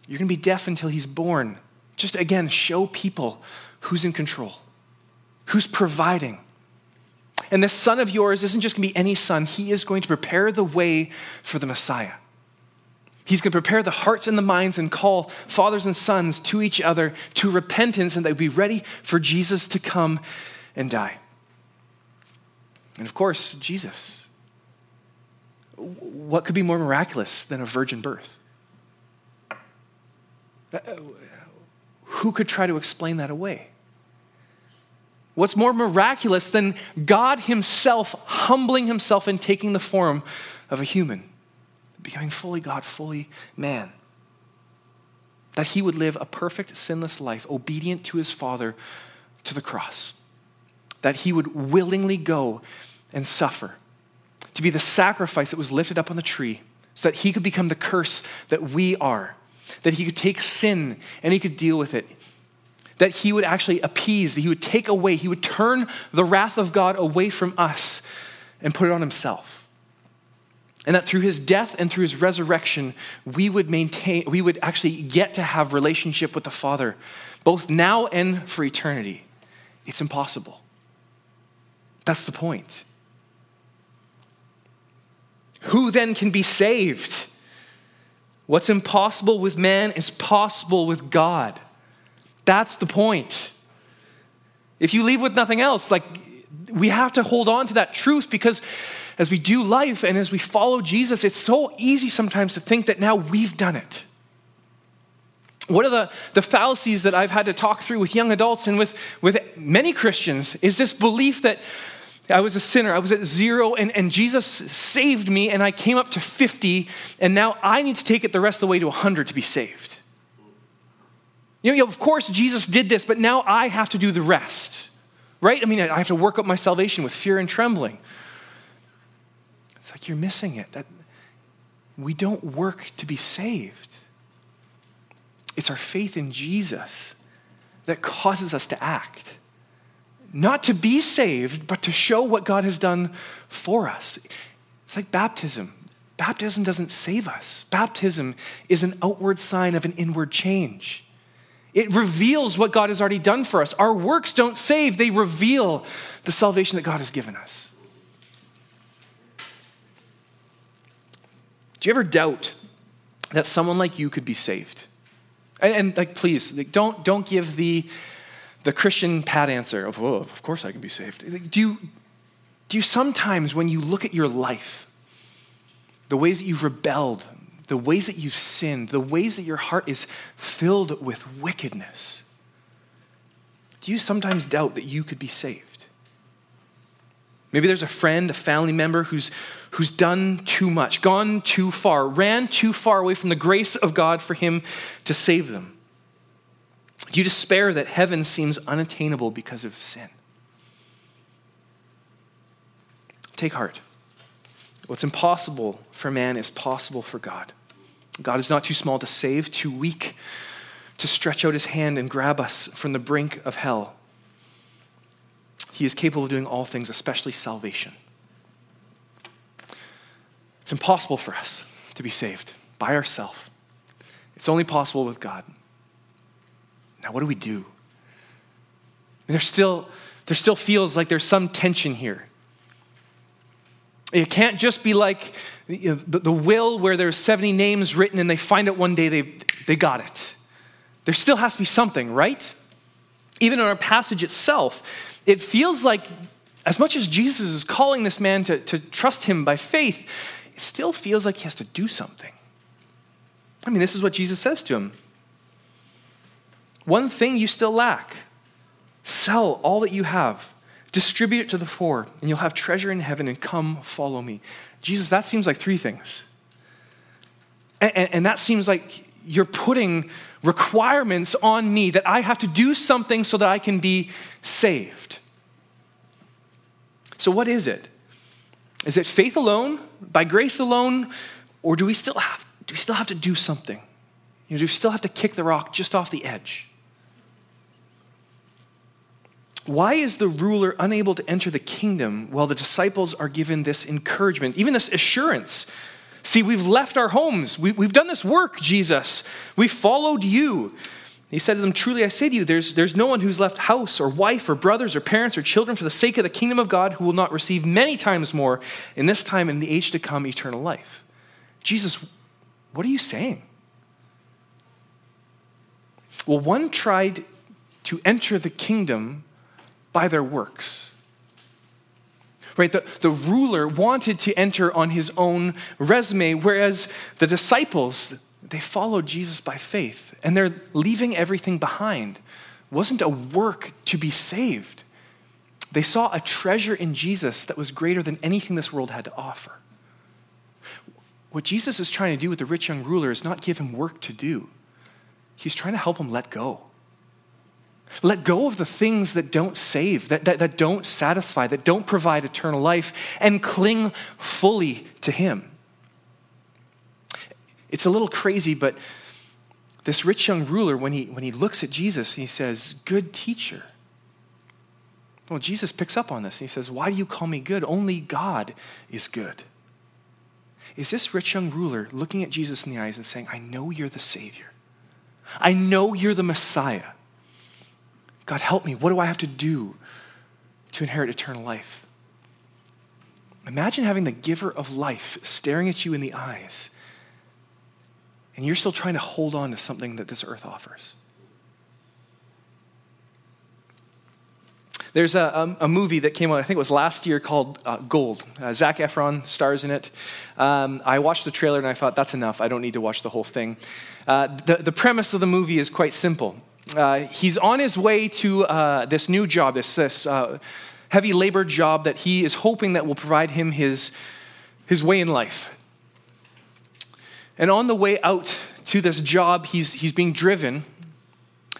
you're 0.08 0.18
going 0.18 0.28
to 0.28 0.34
be 0.34 0.40
deaf 0.40 0.66
until 0.66 0.88
he's 0.88 1.06
born. 1.06 1.58
Just 1.96 2.16
again, 2.16 2.48
show 2.48 2.86
people 2.86 3.42
who's 3.80 4.04
in 4.04 4.12
control, 4.12 4.54
who's 5.46 5.66
providing 5.66 6.40
and 7.50 7.62
this 7.62 7.72
son 7.72 7.98
of 7.98 8.10
yours 8.10 8.44
isn't 8.44 8.60
just 8.60 8.76
going 8.76 8.88
to 8.88 8.92
be 8.92 8.96
any 8.96 9.14
son, 9.14 9.46
he 9.46 9.72
is 9.72 9.84
going 9.84 10.02
to 10.02 10.08
prepare 10.08 10.52
the 10.52 10.64
way 10.64 11.10
for 11.42 11.58
the 11.58 11.66
Messiah. 11.66 12.12
He's 13.28 13.42
going 13.42 13.52
to 13.52 13.60
prepare 13.60 13.82
the 13.82 13.90
hearts 13.90 14.26
and 14.26 14.38
the 14.38 14.42
minds 14.42 14.78
and 14.78 14.90
call 14.90 15.24
fathers 15.24 15.84
and 15.84 15.94
sons 15.94 16.40
to 16.40 16.62
each 16.62 16.80
other 16.80 17.12
to 17.34 17.50
repentance 17.50 18.16
and 18.16 18.24
they'll 18.24 18.32
be 18.32 18.48
ready 18.48 18.82
for 19.02 19.18
Jesus 19.18 19.68
to 19.68 19.78
come 19.78 20.18
and 20.74 20.90
die. 20.90 21.18
And 22.96 23.06
of 23.06 23.12
course, 23.12 23.52
Jesus. 23.52 24.24
What 25.76 26.46
could 26.46 26.54
be 26.54 26.62
more 26.62 26.78
miraculous 26.78 27.44
than 27.44 27.60
a 27.60 27.66
virgin 27.66 28.00
birth? 28.00 28.38
Uh, 30.72 30.78
who 32.04 32.32
could 32.32 32.48
try 32.48 32.66
to 32.66 32.78
explain 32.78 33.18
that 33.18 33.28
away? 33.28 33.68
What's 35.34 35.54
more 35.54 35.74
miraculous 35.74 36.48
than 36.48 36.76
God 37.04 37.40
Himself 37.40 38.14
humbling 38.24 38.86
Himself 38.86 39.28
and 39.28 39.38
taking 39.38 39.74
the 39.74 39.80
form 39.80 40.22
of 40.70 40.80
a 40.80 40.84
human, 40.84 41.27
becoming 42.02 42.30
fully 42.30 42.60
God, 42.60 42.84
fully 42.84 43.28
man? 43.56 43.92
That 45.54 45.68
He 45.68 45.82
would 45.82 45.94
live 45.94 46.16
a 46.20 46.26
perfect, 46.26 46.76
sinless 46.76 47.20
life, 47.20 47.48
obedient 47.50 48.04
to 48.06 48.18
His 48.18 48.30
Father 48.30 48.74
to 49.44 49.54
the 49.54 49.62
cross. 49.62 50.14
That 51.02 51.16
He 51.16 51.32
would 51.32 51.54
willingly 51.54 52.16
go 52.16 52.62
and 53.12 53.26
suffer, 53.26 53.74
to 54.54 54.62
be 54.62 54.70
the 54.70 54.80
sacrifice 54.80 55.50
that 55.50 55.56
was 55.56 55.72
lifted 55.72 55.98
up 55.98 56.10
on 56.10 56.16
the 56.16 56.22
tree, 56.22 56.60
so 56.94 57.08
that 57.08 57.18
He 57.18 57.32
could 57.32 57.42
become 57.42 57.68
the 57.68 57.74
curse 57.74 58.22
that 58.48 58.70
we 58.70 58.96
are, 58.96 59.36
that 59.82 59.94
He 59.94 60.04
could 60.04 60.16
take 60.16 60.40
sin 60.40 60.98
and 61.22 61.32
He 61.32 61.40
could 61.40 61.56
deal 61.56 61.78
with 61.78 61.94
it 61.94 62.06
that 62.98 63.12
he 63.12 63.32
would 63.32 63.44
actually 63.44 63.80
appease, 63.80 64.34
that 64.34 64.42
he 64.42 64.48
would 64.48 64.62
take 64.62 64.88
away, 64.88 65.16
he 65.16 65.28
would 65.28 65.42
turn 65.42 65.88
the 66.12 66.24
wrath 66.24 66.58
of 66.58 66.72
God 66.72 66.96
away 66.98 67.30
from 67.30 67.54
us 67.56 68.02
and 68.60 68.74
put 68.74 68.88
it 68.88 68.92
on 68.92 69.00
himself. 69.00 69.57
And 70.86 70.94
that 70.94 71.04
through 71.04 71.20
his 71.20 71.40
death 71.40 71.74
and 71.78 71.90
through 71.90 72.02
his 72.02 72.16
resurrection, 72.16 72.94
we 73.24 73.50
would 73.50 73.70
maintain, 73.70 74.24
we 74.26 74.40
would 74.40 74.58
actually 74.62 75.02
get 75.02 75.34
to 75.34 75.42
have 75.42 75.74
relationship 75.74 76.34
with 76.34 76.44
the 76.44 76.50
Father, 76.50 76.96
both 77.44 77.68
now 77.68 78.06
and 78.06 78.48
for 78.48 78.64
eternity. 78.64 79.24
It's 79.86 80.00
impossible. 80.00 80.60
That's 82.04 82.24
the 82.24 82.32
point. 82.32 82.84
Who 85.62 85.90
then 85.90 86.14
can 86.14 86.30
be 86.30 86.42
saved? 86.42 87.26
What's 88.46 88.70
impossible 88.70 89.38
with 89.40 89.58
man 89.58 89.92
is 89.92 90.08
possible 90.08 90.86
with 90.86 91.10
God. 91.10 91.60
That's 92.44 92.76
the 92.76 92.86
point. 92.86 93.52
If 94.80 94.94
you 94.94 95.02
leave 95.02 95.20
with 95.20 95.34
nothing 95.34 95.60
else, 95.60 95.90
like 95.90 96.04
we 96.72 96.88
have 96.88 97.12
to 97.14 97.22
hold 97.22 97.48
on 97.48 97.66
to 97.66 97.74
that 97.74 97.92
truth 97.92 98.30
because 98.30 98.62
as 99.18 99.30
we 99.30 99.38
do 99.38 99.62
life 99.62 100.04
and 100.04 100.16
as 100.16 100.30
we 100.30 100.38
follow 100.38 100.80
Jesus, 100.80 101.24
it's 101.24 101.36
so 101.36 101.72
easy 101.76 102.08
sometimes 102.08 102.54
to 102.54 102.60
think 102.60 102.86
that 102.86 103.00
now 103.00 103.16
we've 103.16 103.56
done 103.56 103.76
it. 103.76 104.04
One 105.66 105.84
of 105.84 105.90
the, 105.90 106.10
the 106.32 106.40
fallacies 106.40 107.02
that 107.02 107.14
I've 107.14 107.30
had 107.30 107.46
to 107.46 107.52
talk 107.52 107.82
through 107.82 107.98
with 107.98 108.14
young 108.14 108.32
adults 108.32 108.66
and 108.66 108.78
with, 108.78 108.94
with 109.20 109.38
many 109.56 109.92
Christians 109.92 110.54
is 110.56 110.78
this 110.78 110.94
belief 110.94 111.42
that 111.42 111.58
I 112.30 112.40
was 112.40 112.56
a 112.56 112.60
sinner, 112.60 112.94
I 112.94 112.98
was 112.98 113.12
at 113.12 113.24
zero, 113.24 113.74
and, 113.74 113.94
and 113.96 114.10
Jesus 114.10 114.46
saved 114.46 115.30
me, 115.30 115.50
and 115.50 115.62
I 115.62 115.70
came 115.70 115.96
up 115.96 116.10
to 116.12 116.20
50, 116.20 116.88
and 117.20 117.34
now 117.34 117.56
I 117.62 117.82
need 117.82 117.96
to 117.96 118.04
take 118.04 118.24
it 118.24 118.32
the 118.32 118.40
rest 118.40 118.58
of 118.58 118.60
the 118.60 118.66
way 118.66 118.78
to 118.78 118.86
100 118.86 119.28
to 119.28 119.34
be 119.34 119.40
saved. 119.40 119.96
You 121.62 121.74
know, 121.74 121.84
of 121.84 121.98
course, 121.98 122.28
Jesus 122.28 122.66
did 122.66 122.88
this, 122.88 123.04
but 123.04 123.18
now 123.18 123.42
I 123.46 123.68
have 123.68 123.88
to 123.90 123.98
do 123.98 124.10
the 124.10 124.22
rest, 124.22 124.90
right? 125.40 125.60
I 125.62 125.66
mean, 125.66 125.80
I 125.80 125.96
have 125.96 126.08
to 126.08 126.14
work 126.14 126.38
up 126.38 126.46
my 126.46 126.54
salvation 126.54 127.02
with 127.02 127.12
fear 127.12 127.38
and 127.38 127.48
trembling. 127.48 127.98
It's 129.88 129.94
like 129.94 130.06
you're 130.06 130.18
missing 130.18 130.56
it. 130.56 130.70
That 130.72 130.84
we 131.96 132.12
don't 132.12 132.44
work 132.44 132.90
to 132.98 133.06
be 133.06 133.16
saved. 133.16 133.88
It's 135.56 135.70
our 135.70 135.76
faith 135.76 136.14
in 136.14 136.30
Jesus 136.30 137.16
that 137.86 138.02
causes 138.02 138.52
us 138.52 138.66
to 138.66 138.84
act. 138.84 139.38
Not 140.30 140.62
to 140.64 140.74
be 140.74 141.00
saved, 141.00 141.66
but 141.66 141.80
to 141.80 141.90
show 141.90 142.22
what 142.22 142.44
God 142.44 142.64
has 142.64 142.76
done 142.76 143.14
for 143.48 143.88
us. 143.88 144.18
It's 144.84 144.94
like 144.94 145.10
baptism. 145.10 145.72
Baptism 146.18 146.64
doesn't 146.64 146.92
save 146.92 147.26
us, 147.26 147.64
baptism 147.70 148.34
is 148.68 148.82
an 148.82 148.92
outward 149.02 149.38
sign 149.38 149.74
of 149.74 149.86
an 149.86 149.92
inward 149.92 150.30
change. 150.30 151.04
It 151.72 151.94
reveals 151.94 152.58
what 152.58 152.72
God 152.72 152.90
has 152.90 153.00
already 153.00 153.20
done 153.20 153.44
for 153.44 153.62
us. 153.62 153.72
Our 153.74 153.94
works 153.94 154.34
don't 154.34 154.58
save, 154.58 154.98
they 154.98 155.08
reveal 155.08 155.86
the 156.24 156.32
salvation 156.32 156.76
that 156.76 156.82
God 156.82 156.98
has 156.98 157.10
given 157.10 157.36
us. 157.36 157.70
Do 161.80 161.88
you 161.88 161.92
ever 161.92 162.04
doubt 162.04 162.54
that 163.30 163.46
someone 163.46 163.78
like 163.78 163.98
you 163.98 164.10
could 164.10 164.24
be 164.24 164.34
saved? 164.34 164.86
And, 165.60 165.74
and 165.74 165.96
like, 165.96 166.14
please, 166.14 166.52
like, 166.52 166.72
don't, 166.72 167.04
don't 167.04 167.26
give 167.26 167.56
the, 167.56 167.84
the 168.64 168.72
Christian 168.72 169.22
pat 169.22 169.48
answer 169.48 169.86
of, 169.86 170.00
oh, 170.02 170.14
of 170.14 170.42
course 170.42 170.64
I 170.64 170.72
can 170.72 170.80
be 170.80 170.88
saved. 170.88 171.50
Do 171.50 171.60
you, 171.60 171.78
do 172.68 172.76
you 172.76 172.82
sometimes, 172.82 173.54
when 173.54 173.68
you 173.68 173.80
look 173.80 174.04
at 174.04 174.14
your 174.14 174.28
life, 174.28 174.86
the 176.08 176.16
ways 176.16 176.38
that 176.38 176.44
you've 176.44 176.64
rebelled, 176.64 177.26
the 177.68 177.76
ways 177.76 178.06
that 178.06 178.16
you've 178.16 178.34
sinned, 178.34 178.88
the 178.88 179.00
ways 179.00 179.36
that 179.36 179.42
your 179.42 179.56
heart 179.56 179.84
is 179.88 180.06
filled 180.36 181.04
with 181.04 181.26
wickedness, 181.38 182.22
do 183.80 183.92
you 183.92 183.98
sometimes 183.98 184.44
doubt 184.44 184.74
that 184.74 184.84
you 184.84 185.04
could 185.04 185.18
be 185.18 185.28
saved? 185.28 185.84
Maybe 187.52 187.66
there's 187.66 187.82
a 187.82 187.88
friend, 187.88 188.28
a 188.28 188.34
family 188.34 188.72
member 188.72 189.04
who's, 189.04 189.30
who's 189.72 189.90
done 189.90 190.38
too 190.44 190.70
much, 190.70 191.02
gone 191.02 191.40
too 191.40 191.70
far, 191.70 192.06
ran 192.06 192.48
too 192.48 192.72
far 192.72 192.98
away 192.98 193.14
from 193.14 193.28
the 193.28 193.36
grace 193.36 193.76
of 193.76 193.94
God 193.94 194.22
for 194.22 194.34
him 194.34 194.62
to 195.04 195.14
save 195.14 195.48
them. 195.48 195.76
Do 197.10 197.20
you 197.20 197.24
despair 197.24 197.72
that 197.72 197.86
heaven 197.86 198.24
seems 198.24 198.58
unattainable 198.66 199.30
because 199.30 199.64
of 199.64 199.74
sin? 199.74 200.08
Take 203.36 203.54
heart. 203.54 203.80
What's 204.86 205.04
impossible 205.04 205.80
for 205.90 206.10
man 206.10 206.36
is 206.36 206.50
possible 206.50 207.02
for 207.02 207.18
God. 207.18 207.52
God 208.20 208.40
is 208.40 208.50
not 208.50 208.64
too 208.64 208.74
small 208.74 208.98
to 208.98 209.06
save, 209.06 209.50
too 209.50 209.70
weak 209.70 210.16
to 210.98 211.06
stretch 211.06 211.44
out 211.44 211.54
his 211.54 211.66
hand 211.66 211.98
and 211.98 212.10
grab 212.10 212.40
us 212.40 212.68
from 212.74 212.92
the 212.92 212.98
brink 212.98 213.40
of 213.44 213.54
hell. 213.54 213.94
He 215.72 215.84
is 215.84 215.94
capable 215.94 216.24
of 216.24 216.30
doing 216.30 216.46
all 216.46 216.64
things, 216.64 216.90
especially 216.90 217.32
salvation. 217.32 217.92
It's 220.68 220.72
impossible 220.74 221.16
for 221.16 221.34
us 221.34 221.64
to 221.94 222.02
be 222.02 222.10
saved 222.10 222.52
by 222.78 222.94
ourselves. 222.94 223.48
It's 224.36 224.50
only 224.50 224.64
possible 224.64 225.06
with 225.06 225.18
God. 225.18 225.42
Now, 227.02 227.10
what 227.10 227.20
do 227.20 227.26
we 227.26 227.34
do? 227.34 227.64
There 229.28 229.40
still, 229.40 229.88
there 230.26 230.34
still 230.34 230.56
feels 230.56 230.94
like 230.94 231.08
there's 231.08 231.24
some 231.24 231.48
tension 231.48 231.94
here. 231.94 232.26
It 234.12 234.28
can't 234.28 234.58
just 234.58 234.84
be 234.84 234.92
like 234.92 235.32
you 235.68 235.88
know, 235.88 236.00
the, 236.06 236.18
the 236.18 236.32
will 236.32 236.78
where 236.78 236.98
there's 236.98 237.16
70 237.16 237.52
names 237.52 237.96
written 237.96 238.18
and 238.18 238.28
they 238.28 238.36
find 238.36 238.68
out 238.68 238.76
one 238.76 238.94
day 238.94 239.08
they, 239.08 239.22
they 239.66 239.74
got 239.74 240.02
it. 240.02 240.34
There 241.06 241.14
still 241.14 241.36
has 241.36 241.54
to 241.54 241.60
be 241.60 241.64
something, 241.64 242.12
right? 242.12 242.54
Even 243.40 243.58
in 243.58 243.64
our 243.64 243.74
passage 243.74 244.22
itself, 244.22 245.22
it 245.24 245.40
feels 245.40 245.82
like 245.82 246.06
as 246.66 246.78
much 246.78 246.94
as 246.94 247.08
Jesus 247.08 247.48
is 247.48 247.64
calling 247.64 248.02
this 248.02 248.20
man 248.20 248.44
to, 248.44 248.58
to 248.58 248.78
trust 248.78 249.24
him 249.24 249.42
by 249.42 249.56
faith, 249.56 250.06
it 250.37 250.37
still 250.60 250.92
feels 250.92 251.24
like 251.26 251.38
he 251.38 251.44
has 251.44 251.54
to 251.56 251.64
do 251.64 251.88
something. 251.88 252.32
I 253.66 253.70
mean, 253.70 253.80
this 253.80 253.94
is 253.94 254.02
what 254.02 254.12
Jesus 254.12 254.38
says 254.38 254.62
to 254.64 254.74
him 254.74 254.92
One 256.84 257.08
thing 257.08 257.36
you 257.36 257.46
still 257.46 257.72
lack 257.72 258.16
sell 259.02 259.60
all 259.62 259.80
that 259.80 259.92
you 259.92 260.04
have 260.04 260.54
Distribute 260.92 261.42
it 261.42 261.48
to 261.50 261.58
the 261.58 261.66
poor, 261.66 262.06
and 262.20 262.30
you'll 262.30 262.38
have 262.38 262.54
treasure 262.54 262.90
in 262.90 263.00
heaven, 263.00 263.28
and 263.28 263.38
come 263.38 263.76
follow 263.82 264.22
me. 264.22 264.40
Jesus, 264.80 265.10
that 265.10 265.26
seems 265.26 265.46
like 265.46 265.58
three 265.58 265.76
things. 265.76 266.24
And, 267.80 267.96
and, 267.96 268.14
and, 268.14 268.26
that 268.26 268.38
seems 268.38 268.66
like 268.66 269.04
you're 269.24 269.44
putting 269.44 270.10
requirements 270.42 271.36
on 271.36 271.72
me 271.72 271.90
that 271.90 272.08
I 272.08 272.20
have 272.20 272.38
to 272.38 272.46
do 272.46 272.74
something 272.74 273.22
so 273.22 273.36
that 273.36 273.48
I 273.48 273.58
can 273.58 273.78
be 273.78 274.10
saved. 274.40 275.18
So, 277.18 277.30
what 277.30 277.46
is 277.48 277.66
it? 277.66 277.88
Is 278.86 278.96
it 278.96 279.06
faith 279.06 279.36
alone, 279.36 279.80
by 280.00 280.24
grace 280.24 280.58
alone, 280.58 281.12
or 281.62 281.76
do 281.76 281.84
we 281.84 281.94
still 281.94 282.14
have, 282.14 282.46
do 282.66 282.74
we 282.74 282.78
still 282.78 282.94
have 282.94 283.08
to 283.08 283.14
do 283.14 283.34
something? 283.34 283.80
You 284.48 284.56
know, 284.56 284.58
do 284.58 284.64
we 284.64 284.68
still 284.68 284.90
have 284.92 285.00
to 285.02 285.08
kick 285.08 285.34
the 285.34 285.44
rock 285.44 285.72
just 285.72 285.94
off 285.94 286.10
the 286.10 286.24
edge? 286.24 286.68
Why 289.66 289.94
is 289.94 290.16
the 290.16 290.28
ruler 290.28 290.74
unable 290.78 291.14
to 291.14 291.28
enter 291.28 291.50
the 291.50 291.58
kingdom 291.58 292.30
while 292.30 292.46
the 292.46 292.54
disciples 292.54 293.12
are 293.12 293.28
given 293.28 293.64
this 293.64 293.84
encouragement, 293.84 294.56
even 294.56 294.72
this 294.72 294.88
assurance? 294.88 295.66
See, 296.22 296.42
we've 296.42 296.66
left 296.66 296.96
our 296.96 297.08
homes. 297.08 297.58
We, 297.58 297.72
have 297.72 297.92
done 297.92 298.06
this 298.06 298.24
work, 298.24 298.60
Jesus. 298.60 299.24
We 299.56 299.68
followed 299.68 300.24
you. 300.24 300.74
He 301.30 301.38
said 301.38 301.54
to 301.54 301.60
them, 301.60 301.72
Truly 301.72 302.04
I 302.04 302.08
say 302.08 302.28
to 302.28 302.34
you, 302.34 302.44
there's, 302.44 302.74
there's 302.74 302.96
no 302.96 303.06
one 303.06 303.20
who's 303.20 303.38
left 303.38 303.58
house 303.58 304.00
or 304.00 304.08
wife 304.08 304.48
or 304.48 304.54
brothers 304.54 304.96
or 304.96 305.00
parents 305.00 305.36
or 305.36 305.42
children 305.42 305.76
for 305.76 305.84
the 305.84 305.90
sake 305.90 306.16
of 306.16 306.22
the 306.22 306.30
kingdom 306.30 306.58
of 306.58 306.68
God 306.68 306.94
who 306.94 307.04
will 307.04 307.12
not 307.12 307.32
receive 307.32 307.66
many 307.66 307.96
times 307.96 308.32
more 308.32 308.60
in 308.96 309.06
this 309.06 309.22
time 309.22 309.50
and 309.50 309.62
the 309.62 309.70
age 309.70 309.90
to 309.90 309.98
come 309.98 310.26
eternal 310.26 310.62
life. 310.62 311.04
Jesus, 311.62 312.04
what 312.72 312.86
are 312.86 312.88
you 312.88 312.98
saying? 312.98 313.42
Well, 316.26 316.40
one 316.40 316.70
tried 316.70 317.24
to 317.84 318.00
enter 318.04 318.38
the 318.38 318.50
kingdom 318.50 319.24
by 319.92 320.08
their 320.08 320.22
works. 320.22 320.92
Right? 322.56 322.72
The, 322.72 322.84
the 323.00 323.10
ruler 323.10 323.68
wanted 323.68 324.18
to 324.20 324.34
enter 324.34 324.72
on 324.72 324.90
his 324.90 325.12
own 325.16 325.54
resume, 325.78 326.34
whereas 326.34 326.88
the 327.18 327.26
disciples, 327.26 328.14
they 328.42 328.60
followed 328.60 329.06
Jesus 329.06 329.40
by 329.40 329.56
faith, 329.56 330.14
and 330.22 330.36
they're 330.36 330.54
leaving 330.72 331.16
everything 331.16 331.58
behind. 331.58 332.16
It 332.16 332.74
wasn't 332.74 333.02
a 333.02 333.08
work 333.08 333.72
to 333.86 333.98
be 333.98 334.10
saved. 334.10 334.84
They 335.72 335.82
saw 335.82 336.10
a 336.12 336.20
treasure 336.20 336.74
in 336.74 336.94
Jesus 336.94 337.44
that 337.44 337.56
was 337.56 337.72
greater 337.72 338.02
than 338.02 338.18
anything 338.22 338.56
this 338.56 338.72
world 338.72 338.90
had 338.90 339.04
to 339.04 339.16
offer. 339.16 339.52
What 341.30 341.44
Jesus 341.44 341.78
is 341.78 341.90
trying 341.90 342.16
to 342.16 342.20
do 342.20 342.30
with 342.30 342.38
the 342.38 342.46
rich 342.46 342.68
young 342.68 342.84
ruler 342.84 343.10
is 343.10 343.22
not 343.22 343.42
give 343.42 343.58
him 343.58 343.72
work 343.72 344.00
to 344.02 344.12
do, 344.12 344.48
he's 345.36 345.54
trying 345.54 345.74
to 345.74 345.78
help 345.78 345.98
him 345.98 346.10
let 346.10 346.30
go. 346.30 346.60
Let 348.02 348.22
go 348.24 348.46
of 348.46 348.56
the 348.56 348.66
things 348.66 349.14
that 349.14 349.32
don't 349.32 349.56
save, 349.56 350.08
that, 350.08 350.24
that, 350.26 350.38
that 350.40 350.58
don't 350.58 350.84
satisfy, 350.84 351.46
that 351.46 351.64
don't 351.64 351.86
provide 351.86 352.24
eternal 352.24 352.60
life, 352.60 353.16
and 353.20 353.42
cling 353.42 353.90
fully 354.18 354.86
to 355.00 355.10
Him. 355.10 355.47
It's 357.70 357.84
a 357.84 357.90
little 357.90 358.08
crazy, 358.08 358.54
but 358.54 358.76
this 359.84 360.04
rich 360.04 360.28
young 360.28 360.44
ruler, 360.44 360.76
when 360.76 360.92
he, 360.92 361.06
when 361.06 361.22
he 361.22 361.32
looks 361.32 361.62
at 361.62 361.70
Jesus, 361.70 362.14
he 362.14 362.26
says, 362.26 362.74
Good 362.84 363.12
teacher. 363.12 363.64
Well, 365.28 365.38
Jesus 365.38 365.72
picks 365.72 365.96
up 365.96 366.10
on 366.10 366.22
this 366.22 366.40
and 366.40 366.48
he 366.48 366.52
says, 366.52 366.70
Why 366.70 366.90
do 366.90 366.96
you 366.96 367.06
call 367.06 367.28
me 367.28 367.40
good? 367.40 367.64
Only 367.64 368.00
God 368.00 368.54
is 368.90 369.08
good. 369.08 369.44
Is 370.76 370.90
this 370.90 371.14
rich 371.14 371.34
young 371.34 371.50
ruler 371.50 371.88
looking 371.92 372.22
at 372.22 372.30
Jesus 372.30 372.64
in 372.64 372.74
the 372.74 372.80
eyes 372.80 372.96
and 372.96 373.06
saying, 373.06 373.28
I 373.32 373.38
know 373.38 373.70
you're 373.70 373.88
the 373.88 373.98
Savior? 373.98 374.52
I 375.40 375.52
know 375.52 375.94
you're 375.94 376.14
the 376.14 376.22
Messiah. 376.22 376.92
God, 378.26 378.40
help 378.40 378.64
me. 378.64 378.74
What 378.74 378.90
do 378.90 378.98
I 378.98 379.06
have 379.06 379.18
to 379.18 379.26
do 379.26 379.76
to 380.72 380.84
inherit 380.84 381.10
eternal 381.10 381.42
life? 381.42 381.86
Imagine 383.46 383.84
having 383.84 384.04
the 384.04 384.12
giver 384.12 384.50
of 384.50 384.76
life 384.76 385.18
staring 385.22 385.68
at 385.68 385.84
you 385.84 385.94
in 385.94 386.02
the 386.02 386.12
eyes, 386.12 386.68
and 388.38 388.46
you're 388.46 388.54
still 388.54 388.70
trying 388.70 388.94
to 388.94 389.00
hold 389.00 389.34
on 389.34 389.50
to 389.50 389.56
something 389.56 389.96
that 389.96 390.06
this 390.06 390.22
earth 390.22 390.46
offers. 390.46 390.94
There's 394.92 395.16
a, 395.16 395.56
a, 395.60 395.64
a, 395.64 395.68
movie 395.68 395.98
that 395.98 396.14
came 396.14 396.30
out, 396.30 396.38
I 396.38 396.42
think 396.42 396.54
it 396.54 396.58
was 396.58 396.70
last 396.70 397.04
year, 397.04 397.18
called 397.18 397.58
uh, 397.66 397.76
Gold. 397.76 398.24
Uh, 398.40 398.52
Zac 398.52 398.78
Efron 398.78 399.26
stars 399.26 399.64
in 399.64 399.72
it. 399.72 399.90
Um, 400.36 400.80
I 400.84 401.00
watched 401.00 401.24
the 401.24 401.32
trailer 401.32 401.58
and 401.58 401.66
I 401.66 401.74
thought, 401.74 401.96
that's 401.96 402.14
enough. 402.14 402.40
I 402.40 402.46
don't 402.46 402.62
need 402.62 402.74
to 402.74 402.80
watch 402.80 403.02
the 403.02 403.10
whole 403.10 403.24
thing. 403.24 403.56
Uh, 404.06 404.28
the, 404.28 404.56
the 404.56 404.72
premise 404.72 405.12
of 405.14 405.20
the 405.20 405.26
movie 405.26 405.58
is 405.58 405.68
quite 405.68 405.92
simple 405.92 406.40
uh, 406.76 407.00
he's 407.00 407.38
on 407.38 407.58
his 407.58 407.76
way 407.76 408.08
to 408.08 408.44
uh, 408.44 408.86
this 408.86 409.08
new 409.08 409.26
job, 409.26 409.54
this, 409.54 409.74
this 409.74 410.06
uh, 410.06 410.38
heavy 410.90 411.12
labor 411.12 411.44
job 411.44 411.84
that 411.84 411.96
he 411.96 412.24
is 412.24 412.34
hoping 412.34 412.74
that 412.74 412.86
will 412.86 412.94
provide 412.94 413.30
him 413.30 413.52
his, 413.52 413.90
his 414.66 414.82
way 414.82 415.00
in 415.00 415.08
life. 415.08 415.57
And 417.38 417.50
on 417.50 417.68
the 417.68 417.74
way 417.74 418.00
out 418.02 418.36
to 418.66 418.80
this 418.80 419.00
job, 419.00 419.46
he's, 419.46 419.74
he's 419.74 419.92
being 419.92 420.12
driven, 420.12 420.64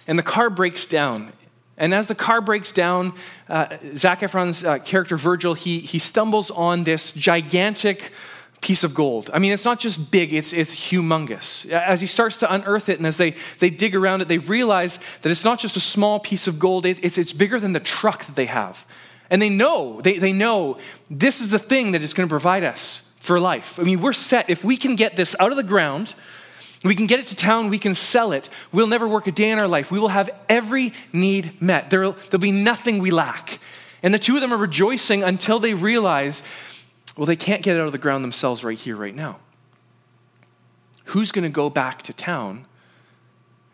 and 0.06 0.18
the 0.18 0.24
car 0.24 0.50
breaks 0.50 0.84
down. 0.84 1.32
And 1.76 1.94
as 1.94 2.08
the 2.08 2.14
car 2.16 2.40
breaks 2.40 2.72
down, 2.72 3.14
uh, 3.48 3.78
Zac 3.94 4.20
Efron's 4.20 4.64
uh, 4.64 4.78
character 4.78 5.16
Virgil, 5.16 5.54
he, 5.54 5.78
he 5.78 6.00
stumbles 6.00 6.50
on 6.50 6.82
this 6.82 7.12
gigantic 7.12 8.12
piece 8.60 8.82
of 8.82 8.92
gold. 8.92 9.30
I 9.32 9.38
mean, 9.38 9.52
it's 9.52 9.64
not 9.64 9.78
just 9.78 10.10
big, 10.10 10.34
it's, 10.34 10.52
it's 10.52 10.74
humongous. 10.74 11.70
As 11.70 12.00
he 12.00 12.08
starts 12.08 12.38
to 12.38 12.52
unearth 12.52 12.88
it 12.88 12.98
and 12.98 13.06
as 13.06 13.16
they, 13.16 13.36
they 13.60 13.70
dig 13.70 13.94
around 13.94 14.20
it, 14.20 14.26
they 14.26 14.38
realize 14.38 14.98
that 15.22 15.30
it's 15.30 15.44
not 15.44 15.60
just 15.60 15.76
a 15.76 15.80
small 15.80 16.18
piece 16.18 16.48
of 16.48 16.58
gold, 16.58 16.84
it, 16.84 16.98
it's, 17.00 17.16
it's 17.16 17.32
bigger 17.32 17.60
than 17.60 17.72
the 17.72 17.80
truck 17.80 18.24
that 18.24 18.34
they 18.34 18.46
have. 18.46 18.84
And 19.30 19.40
they 19.40 19.48
know, 19.48 20.00
they, 20.00 20.18
they 20.18 20.32
know 20.32 20.78
this 21.08 21.40
is 21.40 21.50
the 21.50 21.58
thing 21.60 21.92
that 21.92 22.02
is 22.02 22.12
going 22.12 22.28
to 22.28 22.32
provide 22.32 22.64
us 22.64 23.07
for 23.18 23.40
life. 23.40 23.78
I 23.78 23.82
mean, 23.82 24.00
we're 24.00 24.12
set. 24.12 24.48
If 24.48 24.64
we 24.64 24.76
can 24.76 24.96
get 24.96 25.16
this 25.16 25.34
out 25.38 25.50
of 25.50 25.56
the 25.56 25.62
ground, 25.62 26.14
we 26.84 26.94
can 26.94 27.06
get 27.06 27.18
it 27.20 27.26
to 27.28 27.36
town, 27.36 27.70
we 27.70 27.78
can 27.78 27.94
sell 27.94 28.32
it, 28.32 28.48
we'll 28.70 28.86
never 28.86 29.08
work 29.08 29.26
a 29.26 29.32
day 29.32 29.50
in 29.50 29.58
our 29.58 29.66
life. 29.66 29.90
We 29.90 29.98
will 29.98 30.08
have 30.08 30.30
every 30.48 30.92
need 31.12 31.60
met. 31.60 31.90
There'll, 31.90 32.12
there'll 32.12 32.38
be 32.38 32.52
nothing 32.52 33.00
we 33.00 33.10
lack. 33.10 33.58
And 34.02 34.14
the 34.14 34.18
two 34.18 34.36
of 34.36 34.40
them 34.40 34.52
are 34.52 34.58
rejoicing 34.58 35.24
until 35.24 35.58
they 35.58 35.74
realize 35.74 36.42
well, 37.18 37.26
they 37.26 37.36
can't 37.36 37.62
get 37.62 37.76
it 37.76 37.80
out 37.80 37.86
of 37.86 37.92
the 37.92 37.98
ground 37.98 38.22
themselves 38.22 38.62
right 38.62 38.78
here, 38.78 38.94
right 38.94 39.14
now. 39.14 39.40
Who's 41.06 41.32
going 41.32 41.42
to 41.42 41.50
go 41.50 41.68
back 41.68 42.02
to 42.02 42.12
town? 42.12 42.66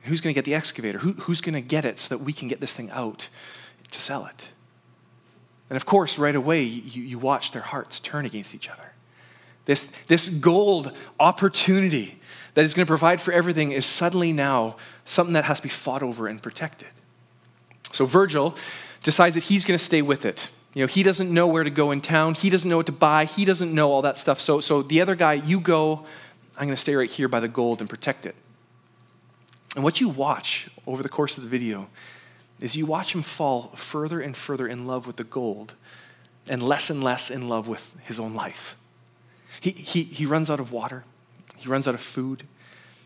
Who's 0.05 0.23
going 0.23 0.33
to 0.33 0.39
get 0.39 0.47
the 0.47 0.55
excavator? 0.55 0.99
Who, 0.99 1.13
who's 1.13 1.43
going 1.43 1.55
to 1.55 1.61
get 1.61 1.85
it 1.85 1.99
so 1.99 2.17
that 2.17 2.25
we 2.25 2.33
can 2.33 2.49
get 2.49 2.61
this 2.61 2.73
thing 2.73 2.91
out 2.91 3.29
to 3.91 4.01
sell 4.01 4.25
it? 4.25 4.49
And 5.69 5.77
of 5.77 5.85
course, 5.85 6.19
right 6.19 6.35
away, 6.35 6.63
you, 6.63 7.03
you 7.03 7.19
watch 7.19 7.53
their 7.53 7.63
hearts 7.63 8.01
turn 8.01 8.25
against 8.25 8.55
each 8.55 8.71
other. 8.71 8.94
This, 9.67 9.91
this 10.09 10.29
gold 10.29 10.93
opportunity 11.19 12.21
that 12.55 12.65
is 12.65 12.75
going 12.75 12.87
to 12.87 12.91
provide 12.91 13.21
for 13.21 13.33
everything 13.33 13.73
is 13.73 13.87
suddenly 13.87 14.33
now 14.33 14.77
something 15.05 15.35
that 15.35 15.45
has 15.45 15.59
to 15.59 15.63
be 15.65 15.69
fought 15.69 16.03
over 16.03 16.27
and 16.27 16.43
protected. 16.43 16.89
So 17.93 18.07
Virgil 18.07 18.57
decides 19.03 19.35
that 19.35 19.45
he's 19.45 19.65
going 19.65 19.79
to 19.79 19.85
stay 19.85 20.03
with 20.03 20.25
it. 20.25 20.49
You 20.75 20.83
know, 20.83 20.87
he 20.87 21.03
doesn't 21.03 21.33
know 21.33 21.47
where 21.47 21.63
to 21.63 21.71
go 21.71 21.93
in 21.93 22.01
town. 22.01 22.35
He 22.35 22.51
doesn't 22.51 22.69
know 22.69 22.79
what 22.79 22.87
to 22.87 22.93
buy. 22.93 23.27
He 23.27 23.45
doesn't 23.45 23.73
know 23.73 23.93
all 23.93 24.03
that 24.03 24.19
stuff. 24.19 24.41
So, 24.41 24.61
so 24.61 24.83
the 24.83 25.01
other 25.01 25.15
guy, 25.15 25.35
you 25.35 25.61
go, 25.61 26.05
I'm 26.57 26.67
going 26.67 26.75
to 26.75 26.81
stay 26.81 26.95
right 26.97 27.11
here 27.11 27.29
by 27.29 27.41
the 27.41 27.49
gold 27.49 27.81
and 27.81 27.89
protect 27.89 28.27
it. 28.27 28.35
And 29.77 29.85
what 29.85 30.01
you 30.01 30.09
watch 30.09 30.69
over 30.87 31.03
the 31.03 31.09
course 31.09 31.37
of 31.37 31.45
the 31.45 31.49
video 31.49 31.89
is 32.61 32.77
you 32.77 32.87
watch 32.87 33.15
him 33.15 33.23
fall 33.23 33.73
further 33.75 34.21
and 34.21 34.37
further 34.37 34.67
in 34.67 34.87
love 34.87 35.07
with 35.07 35.17
the 35.17 35.25
gold 35.25 35.75
and 36.49 36.63
less 36.63 36.91
and 36.91 37.03
less 37.03 37.31
in 37.31 37.49
love 37.49 37.69
with 37.69 37.95
his 38.03 38.19
own 38.19 38.35
life. 38.35 38.77
He, 39.73 40.03
he, 40.03 40.27
runs 40.27 40.51
out 40.51 40.61
of 40.61 40.73
water, 40.73 41.05
he 41.57 41.71
runs 41.71 41.89
out 41.89 41.95
of 41.95 42.01
food. 42.03 42.43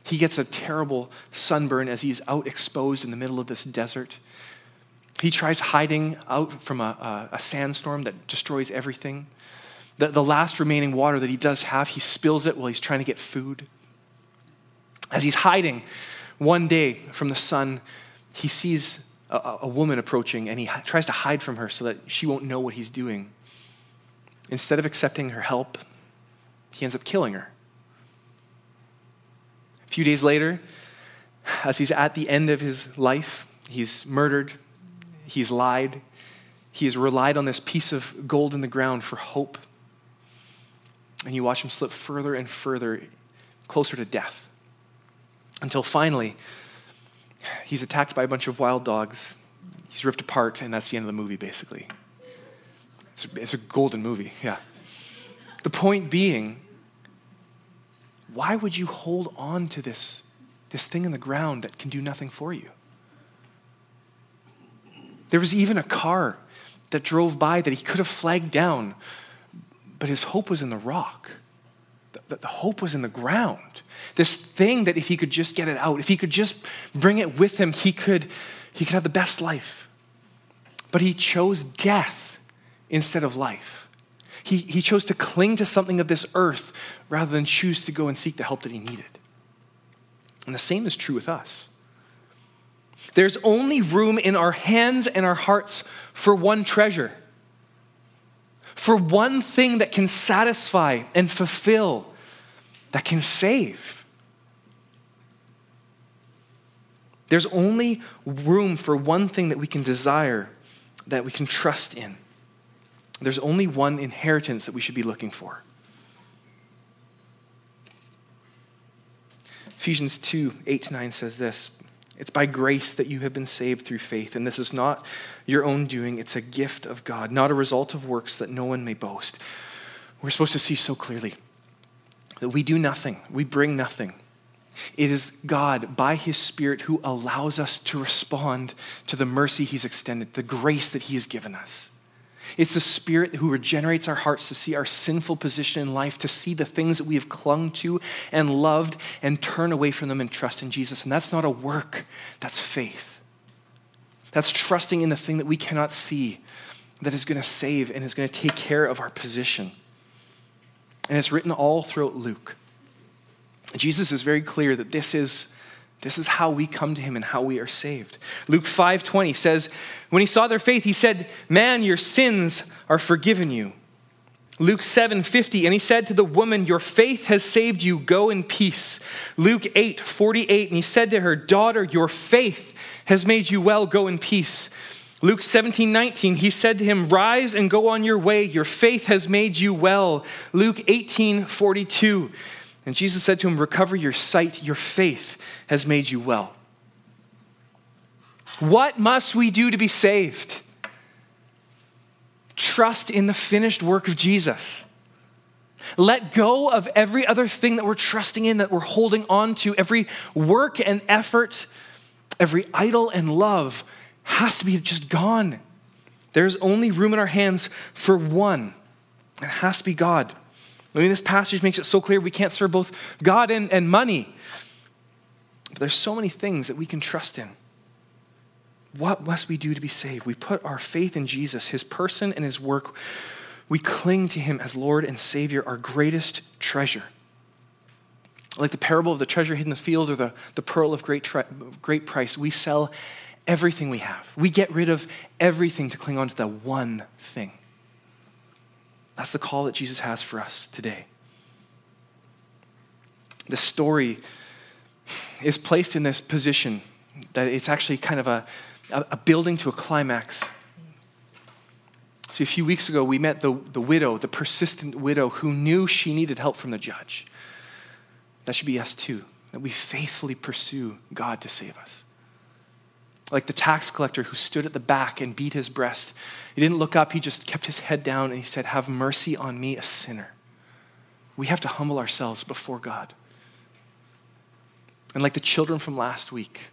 He 0.02 0.18
gets 0.18 0.38
a 0.38 0.44
terrible 0.44 1.08
sunburn 1.30 1.88
as 1.88 2.00
he's 2.00 2.20
out 2.26 2.48
exposed 2.48 3.04
in 3.04 3.12
the 3.12 3.16
middle 3.16 3.38
of 3.38 3.46
this 3.46 3.62
desert. 3.62 4.18
He 5.22 5.30
tries 5.30 5.60
hiding 5.60 6.16
out 6.28 6.60
from 6.60 6.80
a, 6.80 7.28
a, 7.30 7.36
a 7.36 7.38
sandstorm 7.38 8.02
that 8.02 8.26
destroys 8.26 8.72
everything. 8.72 9.28
The, 9.98 10.08
the 10.08 10.24
last 10.24 10.58
remaining 10.58 10.90
water 10.96 11.20
that 11.20 11.30
he 11.30 11.36
does 11.36 11.62
have, 11.62 11.90
he 11.90 12.00
spills 12.00 12.44
it 12.44 12.56
while 12.56 12.66
he's 12.66 12.80
trying 12.80 12.98
to 12.98 13.04
get 13.04 13.20
food. 13.20 13.68
As 15.12 15.22
he's 15.22 15.36
hiding 15.36 15.82
one 16.38 16.66
day 16.66 16.94
from 17.12 17.28
the 17.28 17.36
sun, 17.36 17.80
he 18.32 18.48
sees 18.48 18.98
a, 19.30 19.58
a, 19.62 19.68
woman 19.68 20.00
approaching 20.00 20.48
and 20.48 20.58
he 20.58 20.68
tries 20.84 21.06
to 21.06 21.12
hide 21.12 21.40
from 21.40 21.54
her 21.56 21.68
so 21.68 21.84
that 21.84 21.98
she 22.06 22.26
won't 22.26 22.42
know 22.42 22.58
what 22.58 22.74
he's 22.74 22.90
doing. 22.90 23.30
Instead 24.50 24.80
of 24.80 24.86
accepting 24.86 25.30
her 25.30 25.42
help, 25.42 25.78
he 26.78 26.84
ends 26.84 26.94
up 26.94 27.04
killing 27.04 27.34
her. 27.34 27.50
A 29.86 29.90
few 29.90 30.04
days 30.04 30.22
later, 30.22 30.60
as 31.64 31.78
he's 31.78 31.90
at 31.90 32.14
the 32.14 32.28
end 32.28 32.50
of 32.50 32.60
his 32.60 32.96
life, 32.98 33.46
he's 33.68 34.06
murdered 34.06 34.52
He's 35.28 35.50
lied. 35.50 36.00
He 36.72 36.86
has 36.86 36.96
relied 36.96 37.36
on 37.36 37.44
this 37.44 37.60
piece 37.60 37.92
of 37.92 38.26
gold 38.26 38.54
in 38.54 38.62
the 38.62 38.68
ground 38.68 39.04
for 39.04 39.16
hope. 39.16 39.58
And 41.26 41.34
you 41.34 41.44
watch 41.44 41.62
him 41.62 41.70
slip 41.70 41.90
further 41.90 42.34
and 42.34 42.48
further 42.48 43.02
closer 43.66 43.96
to 43.96 44.04
death 44.06 44.48
until 45.60 45.82
finally 45.82 46.36
he's 47.64 47.82
attacked 47.82 48.14
by 48.14 48.22
a 48.22 48.28
bunch 48.28 48.48
of 48.48 48.58
wild 48.58 48.84
dogs. 48.84 49.36
He's 49.90 50.04
ripped 50.04 50.22
apart, 50.22 50.62
and 50.62 50.72
that's 50.72 50.90
the 50.90 50.96
end 50.96 51.04
of 51.04 51.08
the 51.08 51.12
movie, 51.12 51.36
basically. 51.36 51.86
It's 53.12 53.26
a, 53.26 53.40
it's 53.40 53.54
a 53.54 53.58
golden 53.58 54.02
movie, 54.02 54.32
yeah. 54.42 54.58
The 55.62 55.70
point 55.70 56.08
being, 56.08 56.60
why 58.38 58.54
would 58.54 58.78
you 58.78 58.86
hold 58.86 59.34
on 59.36 59.66
to 59.66 59.82
this, 59.82 60.22
this 60.70 60.86
thing 60.86 61.04
in 61.04 61.10
the 61.10 61.18
ground 61.18 61.64
that 61.64 61.76
can 61.76 61.90
do 61.90 62.00
nothing 62.00 62.28
for 62.28 62.52
you? 62.52 62.70
There 65.30 65.40
was 65.40 65.52
even 65.52 65.76
a 65.76 65.82
car 65.82 66.38
that 66.90 67.02
drove 67.02 67.36
by 67.36 67.60
that 67.60 67.72
he 67.72 67.84
could 67.84 67.98
have 67.98 68.06
flagged 68.06 68.52
down, 68.52 68.94
but 69.98 70.08
his 70.08 70.22
hope 70.22 70.50
was 70.50 70.62
in 70.62 70.70
the 70.70 70.76
rock. 70.76 71.32
The, 72.12 72.36
the, 72.36 72.46
hope 72.46 72.80
was 72.80 72.94
in 72.94 73.02
the 73.02 73.08
ground. 73.08 73.82
This 74.14 74.36
thing 74.36 74.84
that 74.84 74.96
if 74.96 75.08
he 75.08 75.16
could 75.16 75.30
just 75.30 75.56
get 75.56 75.66
it 75.66 75.76
out, 75.76 75.98
if 75.98 76.06
he 76.06 76.16
could 76.16 76.30
just 76.30 76.64
bring 76.94 77.18
it 77.18 77.40
with 77.40 77.58
him, 77.58 77.72
he 77.72 77.90
could, 77.90 78.30
he 78.72 78.84
could 78.84 78.94
have 78.94 79.02
the 79.02 79.08
best 79.08 79.40
life. 79.40 79.88
But 80.92 81.00
he 81.00 81.12
chose 81.12 81.64
death 81.64 82.38
instead 82.88 83.24
of 83.24 83.34
life. 83.34 83.87
He, 84.42 84.58
he 84.58 84.82
chose 84.82 85.04
to 85.06 85.14
cling 85.14 85.56
to 85.56 85.64
something 85.64 86.00
of 86.00 86.08
this 86.08 86.26
earth 86.34 86.72
rather 87.08 87.30
than 87.30 87.44
choose 87.44 87.84
to 87.84 87.92
go 87.92 88.08
and 88.08 88.16
seek 88.16 88.36
the 88.36 88.44
help 88.44 88.62
that 88.62 88.72
he 88.72 88.78
needed. 88.78 89.04
And 90.46 90.54
the 90.54 90.58
same 90.58 90.86
is 90.86 90.96
true 90.96 91.14
with 91.14 91.28
us. 91.28 91.68
There's 93.14 93.36
only 93.38 93.80
room 93.80 94.18
in 94.18 94.36
our 94.36 94.52
hands 94.52 95.06
and 95.06 95.24
our 95.24 95.34
hearts 95.34 95.84
for 96.12 96.34
one 96.34 96.64
treasure, 96.64 97.12
for 98.74 98.96
one 98.96 99.40
thing 99.40 99.78
that 99.78 99.92
can 99.92 100.08
satisfy 100.08 101.02
and 101.14 101.30
fulfill, 101.30 102.06
that 102.92 103.04
can 103.04 103.20
save. 103.20 104.04
There's 107.28 107.46
only 107.46 108.02
room 108.24 108.76
for 108.76 108.96
one 108.96 109.28
thing 109.28 109.50
that 109.50 109.58
we 109.58 109.66
can 109.66 109.82
desire, 109.82 110.48
that 111.06 111.24
we 111.24 111.30
can 111.30 111.46
trust 111.46 111.94
in. 111.94 112.16
There's 113.20 113.38
only 113.38 113.66
one 113.66 113.98
inheritance 113.98 114.66
that 114.66 114.74
we 114.74 114.80
should 114.80 114.94
be 114.94 115.02
looking 115.02 115.30
for. 115.30 115.62
Ephesians 119.76 120.18
2 120.18 120.52
8 120.66 120.82
to 120.82 120.92
9 120.92 121.12
says 121.12 121.38
this 121.38 121.70
it's 122.18 122.30
by 122.30 122.46
grace 122.46 122.94
that 122.94 123.06
you 123.06 123.20
have 123.20 123.32
been 123.32 123.46
saved 123.46 123.86
through 123.86 124.00
faith, 124.00 124.34
and 124.34 124.44
this 124.44 124.58
is 124.58 124.72
not 124.72 125.06
your 125.46 125.64
own 125.64 125.86
doing, 125.86 126.18
it's 126.18 126.34
a 126.34 126.40
gift 126.40 126.84
of 126.84 127.04
God, 127.04 127.30
not 127.30 127.52
a 127.52 127.54
result 127.54 127.94
of 127.94 128.08
works 128.08 128.36
that 128.36 128.50
no 128.50 128.64
one 128.64 128.84
may 128.84 128.94
boast. 128.94 129.38
We're 130.20 130.30
supposed 130.30 130.52
to 130.52 130.58
see 130.58 130.74
so 130.74 130.96
clearly 130.96 131.34
that 132.40 132.48
we 132.48 132.64
do 132.64 132.76
nothing, 132.76 133.20
we 133.30 133.44
bring 133.44 133.76
nothing. 133.76 134.14
It 134.96 135.10
is 135.10 135.32
God, 135.46 135.96
by 135.96 136.16
His 136.16 136.36
Spirit, 136.36 136.82
who 136.82 137.00
allows 137.04 137.58
us 137.58 137.78
to 137.80 138.00
respond 138.00 138.74
to 139.06 139.16
the 139.16 139.26
mercy 139.26 139.64
He's 139.64 139.84
extended, 139.84 140.32
the 140.32 140.42
grace 140.42 140.90
that 140.90 141.04
He 141.04 141.14
has 141.14 141.26
given 141.26 141.54
us. 141.54 141.88
It's 142.56 142.74
the 142.74 142.80
Spirit 142.80 143.36
who 143.36 143.50
regenerates 143.50 144.08
our 144.08 144.14
hearts 144.14 144.48
to 144.48 144.54
see 144.54 144.74
our 144.74 144.84
sinful 144.84 145.36
position 145.36 145.82
in 145.82 145.94
life, 145.94 146.18
to 146.18 146.28
see 146.28 146.54
the 146.54 146.64
things 146.64 146.98
that 146.98 147.06
we 147.06 147.14
have 147.14 147.28
clung 147.28 147.70
to 147.72 148.00
and 148.32 148.62
loved, 148.62 148.96
and 149.22 149.40
turn 149.40 149.72
away 149.72 149.90
from 149.90 150.08
them 150.08 150.20
and 150.20 150.30
trust 150.30 150.62
in 150.62 150.70
Jesus. 150.70 151.02
And 151.02 151.12
that's 151.12 151.32
not 151.32 151.44
a 151.44 151.50
work, 151.50 152.06
that's 152.40 152.58
faith. 152.58 153.20
That's 154.32 154.50
trusting 154.50 155.00
in 155.00 155.08
the 155.08 155.16
thing 155.16 155.38
that 155.38 155.46
we 155.46 155.56
cannot 155.56 155.92
see 155.92 156.40
that 157.02 157.14
is 157.14 157.24
going 157.24 157.40
to 157.40 157.46
save 157.46 157.90
and 157.90 158.04
is 158.04 158.14
going 158.14 158.28
to 158.28 158.34
take 158.34 158.56
care 158.56 158.84
of 158.84 159.00
our 159.00 159.10
position. 159.10 159.72
And 161.08 161.16
it's 161.16 161.32
written 161.32 161.50
all 161.50 161.82
throughout 161.82 162.16
Luke. 162.16 162.56
Jesus 163.76 164.12
is 164.12 164.22
very 164.22 164.42
clear 164.42 164.76
that 164.76 164.90
this 164.90 165.14
is 165.14 165.52
this 166.02 166.18
is 166.18 166.26
how 166.26 166.50
we 166.50 166.66
come 166.66 166.94
to 166.94 167.00
him 167.00 167.16
and 167.16 167.24
how 167.24 167.42
we 167.42 167.58
are 167.58 167.66
saved. 167.66 168.18
Luke 168.46 168.64
5:20 168.64 169.32
says, 169.32 169.68
"When 170.10 170.20
he 170.20 170.26
saw 170.26 170.46
their 170.46 170.58
faith, 170.58 170.84
he 170.84 170.92
said, 170.92 171.26
"Man, 171.48 171.82
your 171.82 171.96
sins 171.96 172.62
are 172.88 172.98
forgiven 172.98 173.50
you." 173.50 173.72
Luke 174.60 174.82
7:50, 174.82 175.66
and 175.66 175.72
he 175.72 175.78
said 175.78 176.06
to 176.06 176.14
the 176.14 176.24
woman, 176.24 176.66
"Your 176.66 176.80
faith 176.80 177.26
has 177.26 177.44
saved 177.44 177.82
you. 177.82 177.98
Go 177.98 178.30
in 178.30 178.42
peace." 178.42 179.00
Luke 179.36 179.66
8:48, 179.74 180.68
and 180.68 180.76
he 180.76 180.82
said 180.82 181.10
to 181.10 181.20
her, 181.20 181.34
"Daughter, 181.34 181.84
your 181.84 182.08
faith 182.08 182.74
has 183.06 183.26
made 183.26 183.50
you 183.50 183.60
well. 183.60 183.86
Go 183.86 184.06
in 184.06 184.18
peace." 184.18 184.70
Luke 185.20 185.42
17, 185.42 185.90
19, 185.92 186.36
he 186.36 186.50
said 186.50 186.78
to 186.78 186.84
him, 186.84 187.08
Rise 187.08 187.52
and 187.52 187.68
go 187.68 187.88
on 187.88 188.04
your 188.04 188.18
way. 188.18 188.44
Your 188.44 188.64
faith 188.64 189.06
has 189.06 189.28
made 189.28 189.56
you 189.56 189.74
well. 189.74 190.24
Luke 190.52 190.80
18, 190.86 191.46
42. 191.46 192.30
And 192.88 192.96
Jesus 192.96 193.22
said 193.22 193.38
to 193.40 193.48
him, 193.48 193.60
Recover 193.60 193.94
your 193.94 194.14
sight. 194.14 194.62
Your 194.62 194.74
faith 194.74 195.36
has 195.66 195.86
made 195.86 196.10
you 196.10 196.18
well. 196.18 196.54
What 198.60 198.98
must 198.98 199.36
we 199.36 199.50
do 199.50 199.70
to 199.70 199.76
be 199.76 199.88
saved? 199.88 200.62
Trust 202.56 203.10
in 203.10 203.26
the 203.26 203.34
finished 203.34 203.82
work 203.82 204.08
of 204.08 204.16
Jesus. 204.16 204.84
Let 205.96 206.32
go 206.32 206.70
of 206.70 206.88
every 206.96 207.26
other 207.26 207.46
thing 207.46 207.76
that 207.76 207.84
we're 207.84 207.94
trusting 207.94 208.44
in, 208.44 208.56
that 208.56 208.72
we're 208.72 208.80
holding 208.80 209.24
on 209.28 209.54
to, 209.56 209.76
every 209.76 210.08
work 210.34 210.80
and 210.80 211.02
effort 211.08 211.66
Every 212.40 212.66
idol 212.72 213.10
and 213.10 213.36
love 213.36 213.84
has 214.24 214.58
to 214.58 214.64
be 214.64 214.78
just 214.78 215.08
gone. 215.08 215.58
There's 216.32 216.56
only 216.56 216.90
room 216.90 217.12
in 217.12 217.18
our 217.18 217.26
hands 217.26 217.68
for 217.92 218.16
one. 218.16 218.74
It 219.42 219.48
has 219.48 219.78
to 219.78 219.84
be 219.84 219.94
God. 219.94 220.34
I 220.94 220.98
mean, 220.98 221.10
this 221.10 221.20
passage 221.20 221.62
makes 221.62 221.78
it 221.78 221.84
so 221.84 222.00
clear 222.00 222.20
we 222.20 222.30
can't 222.30 222.52
serve 222.52 222.72
both 222.72 223.16
God 223.22 223.50
and, 223.50 223.72
and 223.72 223.90
money. 223.90 224.34
But 225.70 225.80
there's 225.80 225.94
so 225.94 226.14
many 226.14 226.28
things 226.28 226.66
that 226.68 226.76
we 226.76 226.86
can 226.86 227.00
trust 227.00 227.38
in. 227.38 227.50
What 228.96 229.22
must 229.22 229.48
we 229.48 229.56
do 229.56 229.74
to 229.74 229.80
be 229.80 229.88
saved? 229.88 230.24
We 230.24 230.34
put 230.34 230.64
our 230.64 230.78
faith 230.78 231.16
in 231.16 231.26
Jesus, 231.26 231.68
his 231.68 231.84
person 231.84 232.32
and 232.32 232.44
his 232.44 232.58
work. 232.58 232.94
We 233.68 233.78
cling 233.78 234.28
to 234.28 234.40
him 234.40 234.60
as 234.60 234.74
Lord 234.74 235.04
and 235.04 235.18
Savior, 235.18 235.62
our 235.66 235.76
greatest 235.76 236.40
treasure. 236.58 237.04
Like 238.56 238.70
the 238.70 238.78
parable 238.78 239.12
of 239.12 239.18
the 239.18 239.26
treasure 239.26 239.54
hidden 239.54 239.70
in 239.70 239.76
the 239.76 239.76
field 239.76 240.10
or 240.10 240.16
the, 240.16 240.32
the 240.54 240.62
pearl 240.62 240.94
of 240.94 241.02
great, 241.02 241.22
tre- 241.22 241.44
great 241.82 242.06
price, 242.06 242.38
we 242.38 242.50
sell 242.50 242.90
everything 243.46 243.90
we 243.90 243.98
have. 243.98 244.32
We 244.36 244.50
get 244.50 244.70
rid 244.72 244.88
of 244.88 245.06
everything 245.38 245.90
to 245.90 245.98
cling 245.98 246.18
on 246.18 246.28
to 246.28 246.36
that 246.36 246.48
one 246.48 247.04
thing. 247.18 247.52
That's 249.18 249.32
the 249.32 249.38
call 249.40 249.64
that 249.64 249.74
Jesus 249.74 249.98
has 250.00 250.22
for 250.22 250.38
us 250.38 250.68
today. 250.68 251.06
The 253.48 253.56
story 253.56 254.18
is 255.42 255.58
placed 255.58 255.96
in 255.96 256.04
this 256.04 256.20
position 256.20 256.82
that 257.32 257.48
it's 257.48 257.68
actually 257.68 257.96
kind 257.96 258.20
of 258.20 258.28
a, 258.28 258.46
a, 258.92 259.16
building 259.16 259.56
to 259.56 259.70
a 259.70 259.72
climax. 259.72 260.52
See, 262.30 262.44
a 262.44 262.46
few 262.46 262.64
weeks 262.64 262.88
ago, 262.88 263.02
we 263.02 263.18
met 263.18 263.40
the, 263.40 263.58
the 263.72 263.80
widow, 263.80 264.18
the 264.18 264.28
persistent 264.28 264.94
widow 264.94 265.30
who 265.30 265.52
knew 265.52 265.88
she 265.88 266.14
needed 266.14 266.38
help 266.38 266.54
from 266.54 266.70
the 266.70 266.78
judge. 266.78 267.26
That 268.44 268.54
should 268.54 268.66
be 268.66 268.78
us 268.78 268.94
too, 268.94 269.24
that 269.50 269.58
we 269.58 269.70
faithfully 269.70 270.36
pursue 270.36 270.98
God 271.12 271.40
to 271.40 271.48
save 271.48 271.76
us. 271.76 272.04
Like 273.30 273.46
the 273.46 273.52
tax 273.52 273.90
collector 273.90 274.22
who 274.22 274.36
stood 274.36 274.64
at 274.64 274.72
the 274.72 274.80
back 274.80 275.20
and 275.20 275.36
beat 275.36 275.52
his 275.52 275.68
breast. 275.68 276.14
He 276.54 276.60
didn't 276.60 276.78
look 276.78 276.96
up, 276.96 277.12
he 277.12 277.20
just 277.20 277.46
kept 277.46 277.66
his 277.66 277.80
head 277.80 278.02
down 278.02 278.30
and 278.30 278.38
he 278.38 278.44
said, 278.44 278.66
Have 278.66 278.88
mercy 278.88 279.36
on 279.36 279.60
me, 279.60 279.76
a 279.76 279.82
sinner. 279.82 280.32
We 281.36 281.46
have 281.46 281.60
to 281.60 281.68
humble 281.68 281.98
ourselves 281.98 282.42
before 282.42 282.78
God. 282.78 283.14
And 285.14 285.22
like 285.22 285.34
the 285.34 285.40
children 285.40 285.78
from 285.78 285.96
last 285.96 286.32
week, 286.32 286.70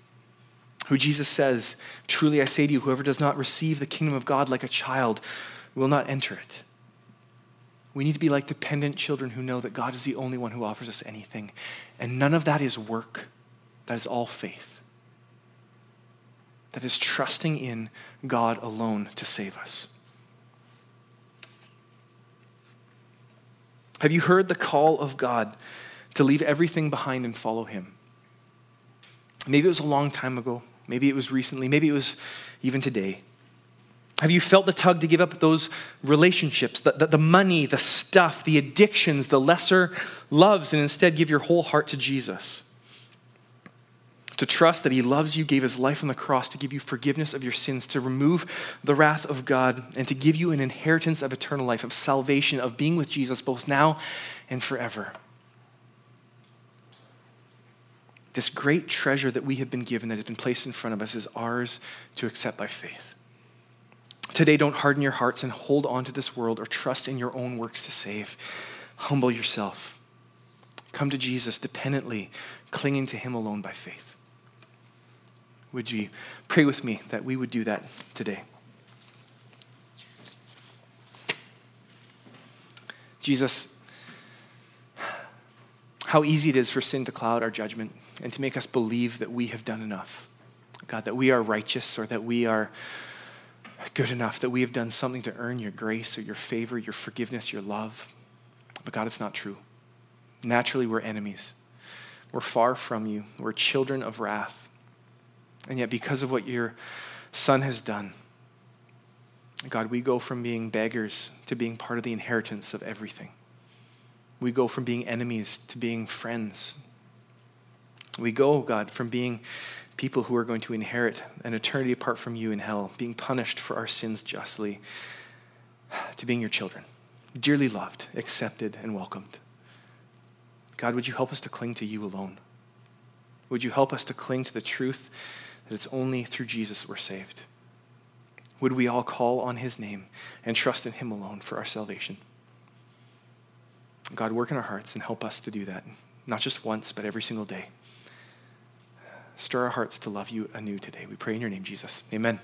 who 0.87 0.97
Jesus 0.97 1.27
says, 1.27 1.75
Truly 2.07 2.41
I 2.41 2.45
say 2.45 2.67
to 2.67 2.73
you, 2.73 2.81
whoever 2.81 3.03
does 3.03 3.19
not 3.19 3.37
receive 3.37 3.79
the 3.79 3.85
kingdom 3.85 4.15
of 4.15 4.25
God 4.25 4.49
like 4.49 4.63
a 4.63 4.67
child 4.67 5.21
will 5.73 5.87
not 5.87 6.09
enter 6.09 6.35
it. 6.35 6.63
We 7.93 8.03
need 8.03 8.13
to 8.13 8.19
be 8.19 8.29
like 8.29 8.45
dependent 8.45 8.97
children 8.97 9.31
who 9.31 9.41
know 9.41 9.61
that 9.61 9.73
God 9.73 9.95
is 9.95 10.03
the 10.03 10.15
only 10.15 10.37
one 10.37 10.51
who 10.51 10.63
offers 10.63 10.89
us 10.89 11.01
anything. 11.05 11.51
And 11.97 12.19
none 12.19 12.33
of 12.33 12.43
that 12.45 12.61
is 12.61 12.77
work, 12.77 13.27
that 13.85 13.97
is 13.97 14.05
all 14.05 14.25
faith. 14.25 14.79
That 16.75 16.83
is 16.83 16.97
trusting 16.97 17.57
in 17.57 17.89
God 18.27 18.61
alone 18.61 19.07
to 19.15 19.23
save 19.23 19.57
us. 19.57 19.87
Have 24.01 24.11
you 24.11 24.19
heard 24.19 24.49
the 24.49 24.55
call 24.55 24.99
of 24.99 25.15
God 25.15 25.55
to 26.15 26.25
leave 26.25 26.41
everything 26.41 26.89
behind 26.89 27.23
and 27.23 27.33
follow 27.33 27.63
Him? 27.63 27.93
Maybe 29.47 29.65
it 29.65 29.69
was 29.69 29.79
a 29.79 29.85
long 29.85 30.11
time 30.11 30.37
ago. 30.37 30.63
Maybe 30.85 31.07
it 31.07 31.15
was 31.15 31.31
recently. 31.31 31.69
Maybe 31.69 31.87
it 31.87 31.93
was 31.93 32.17
even 32.61 32.81
today. 32.81 33.21
Have 34.19 34.31
you 34.31 34.41
felt 34.41 34.65
the 34.65 34.73
tug 34.73 34.99
to 34.99 35.07
give 35.07 35.21
up 35.21 35.39
those 35.39 35.69
relationships, 36.03 36.81
the, 36.81 36.91
the, 36.91 37.07
the, 37.07 37.17
money, 37.17 37.67
the 37.67 37.77
stuff, 37.77 38.43
the 38.43 38.57
addictions, 38.57 39.29
the 39.29 39.39
lesser 39.39 39.95
loves, 40.29 40.73
and 40.73 40.81
instead 40.81 41.15
give 41.15 41.29
your 41.29 41.39
whole 41.39 41.63
heart 41.63 41.87
to 41.87 41.97
Jesus? 41.97 42.65
To 44.37 44.45
trust 44.45 44.83
that 44.83 44.91
He 44.91 45.01
loves 45.01 45.37
you, 45.37 45.45
gave 45.45 45.63
His 45.63 45.79
life 45.79 46.03
on 46.03 46.09
the 46.09 46.15
cross 46.15 46.49
to 46.49 46.57
give 46.57 46.73
you 46.73 46.79
forgiveness 46.79 47.33
of 47.33 47.43
your 47.43 47.53
sins, 47.53 47.87
to 47.87 48.01
remove 48.01 48.77
the 48.83 48.95
wrath 48.95 49.25
of 49.25 49.45
God, 49.45 49.83
and 49.95 50.07
to 50.07 50.13
give 50.13 50.35
you 50.35 50.51
an 50.51 50.59
inheritance 50.59 51.21
of 51.21 51.31
eternal 51.31 51.65
life, 51.65 51.83
of 51.83 51.93
salvation, 51.93 52.59
of 52.59 52.75
being 52.75 52.95
with 52.95 53.09
Jesus 53.09 53.41
both 53.41 53.67
now 53.67 53.97
and 54.49 54.61
forever. 54.61 55.13
This 58.33 58.49
great 58.49 58.89
treasure 58.89 59.31
that 59.31 59.45
we 59.45 59.55
have 59.55 59.71
been 59.71 59.85
given, 59.85 60.09
that 60.09 60.15
has 60.15 60.25
been 60.25 60.35
placed 60.35 60.65
in 60.65 60.73
front 60.73 60.93
of 60.93 61.01
us, 61.01 61.15
is 61.15 61.27
ours 61.35 61.79
to 62.17 62.27
accept 62.27 62.57
by 62.57 62.67
faith. 62.67 63.15
Today, 64.33 64.57
don't 64.57 64.75
harden 64.75 65.01
your 65.01 65.13
hearts 65.13 65.43
and 65.43 65.51
hold 65.53 65.85
on 65.85 66.03
to 66.03 66.11
this 66.11 66.35
world 66.35 66.59
or 66.59 66.65
trust 66.65 67.07
in 67.07 67.17
your 67.17 67.33
own 67.37 67.57
works 67.57 67.85
to 67.85 67.91
save. 67.91 68.35
Humble 68.97 69.31
yourself. 69.31 69.97
Come 70.91 71.09
to 71.09 71.17
Jesus 71.17 71.57
dependently, 71.57 72.29
clinging 72.71 73.05
to 73.07 73.17
Him 73.17 73.33
alone 73.33 73.61
by 73.61 73.71
faith. 73.71 74.14
Would 75.75 75.91
you 75.91 76.07
pray 76.47 76.63
with 76.63 76.85
me 76.85 77.01
that 77.09 77.25
we 77.25 77.35
would 77.35 77.49
do 77.49 77.65
that 77.65 77.83
today? 78.13 78.43
Jesus, 83.19 83.75
how 86.05 86.23
easy 86.23 86.49
it 86.49 86.55
is 86.55 86.69
for 86.69 86.79
sin 86.79 87.03
to 87.03 87.11
cloud 87.11 87.43
our 87.43 87.51
judgment 87.51 87.91
and 88.23 88.31
to 88.31 88.39
make 88.39 88.55
us 88.55 88.65
believe 88.65 89.19
that 89.19 89.33
we 89.33 89.47
have 89.47 89.65
done 89.65 89.81
enough. 89.81 90.29
God, 90.87 91.03
that 91.03 91.17
we 91.17 91.31
are 91.31 91.41
righteous 91.41 91.99
or 91.99 92.05
that 92.05 92.23
we 92.23 92.45
are 92.45 92.71
good 93.95 94.11
enough, 94.11 94.39
that 94.39 94.51
we 94.51 94.61
have 94.61 94.71
done 94.71 94.91
something 94.91 95.23
to 95.23 95.35
earn 95.35 95.59
your 95.59 95.71
grace 95.71 96.17
or 96.17 96.21
your 96.21 96.35
favor, 96.35 96.77
your 96.77 96.93
forgiveness, 96.93 97.51
your 97.51 97.61
love. 97.61 98.13
But 98.85 98.93
God, 98.93 99.07
it's 99.07 99.19
not 99.19 99.33
true. 99.33 99.57
Naturally, 100.41 100.87
we're 100.87 101.01
enemies. 101.01 101.51
We're 102.31 102.39
far 102.39 102.75
from 102.75 103.05
you. 103.05 103.25
We're 103.37 103.51
children 103.51 104.01
of 104.01 104.21
wrath. 104.21 104.69
And 105.67 105.79
yet, 105.79 105.89
because 105.89 106.23
of 106.23 106.31
what 106.31 106.47
your 106.47 106.75
Son 107.31 107.61
has 107.61 107.81
done, 107.81 108.13
God, 109.69 109.89
we 109.89 110.01
go 110.01 110.19
from 110.19 110.43
being 110.43 110.69
beggars 110.69 111.31
to 111.47 111.55
being 111.55 111.77
part 111.77 111.97
of 111.97 112.03
the 112.03 112.13
inheritance 112.13 112.73
of 112.73 112.83
everything. 112.83 113.29
We 114.39 114.51
go 114.51 114.67
from 114.67 114.83
being 114.83 115.07
enemies 115.07 115.59
to 115.69 115.77
being 115.77 116.07
friends. 116.07 116.75
We 118.19 118.31
go, 118.31 118.61
God, 118.61 118.91
from 118.91 119.09
being 119.09 119.39
people 119.97 120.23
who 120.23 120.35
are 120.35 120.43
going 120.43 120.61
to 120.61 120.73
inherit 120.73 121.23
an 121.43 121.53
eternity 121.53 121.93
apart 121.93 122.19
from 122.19 122.35
you 122.35 122.51
in 122.51 122.59
hell, 122.59 122.91
being 122.97 123.13
punished 123.13 123.59
for 123.59 123.77
our 123.77 123.87
sins 123.87 124.21
justly, 124.21 124.79
to 126.17 126.25
being 126.25 126.41
your 126.41 126.49
children, 126.49 126.83
dearly 127.39 127.69
loved, 127.69 128.07
accepted, 128.15 128.77
and 128.83 128.93
welcomed. 128.93 129.39
God, 130.77 130.95
would 130.95 131.07
you 131.07 131.13
help 131.13 131.31
us 131.31 131.41
to 131.41 131.49
cling 131.49 131.73
to 131.75 131.85
you 131.85 132.03
alone? 132.03 132.37
Would 133.49 133.63
you 133.63 133.71
help 133.71 133.93
us 133.93 134.03
to 134.05 134.13
cling 134.13 134.43
to 134.43 134.53
the 134.53 134.61
truth 134.61 135.09
that 135.67 135.75
it's 135.75 135.87
only 135.91 136.23
through 136.23 136.45
Jesus 136.45 136.87
we're 136.87 136.95
saved? 136.95 137.41
Would 138.59 138.71
we 138.71 138.87
all 138.87 139.03
call 139.03 139.41
on 139.41 139.57
his 139.57 139.77
name 139.77 140.05
and 140.45 140.55
trust 140.55 140.85
in 140.85 140.93
him 140.93 141.11
alone 141.11 141.39
for 141.39 141.57
our 141.57 141.65
salvation? 141.65 142.17
God, 144.13 144.31
work 144.31 144.51
in 144.51 144.57
our 144.57 144.63
hearts 144.63 144.93
and 144.93 145.03
help 145.03 145.23
us 145.23 145.39
to 145.41 145.51
do 145.51 145.65
that, 145.65 145.83
not 146.27 146.39
just 146.39 146.63
once, 146.63 146.91
but 146.91 147.05
every 147.05 147.23
single 147.23 147.45
day. 147.45 147.69
Stir 149.35 149.63
our 149.63 149.69
hearts 149.69 149.99
to 149.99 150.09
love 150.09 150.29
you 150.29 150.49
anew 150.53 150.79
today. 150.79 151.05
We 151.09 151.15
pray 151.15 151.35
in 151.35 151.41
your 151.41 151.49
name, 151.49 151.63
Jesus. 151.63 152.03
Amen. 152.13 152.39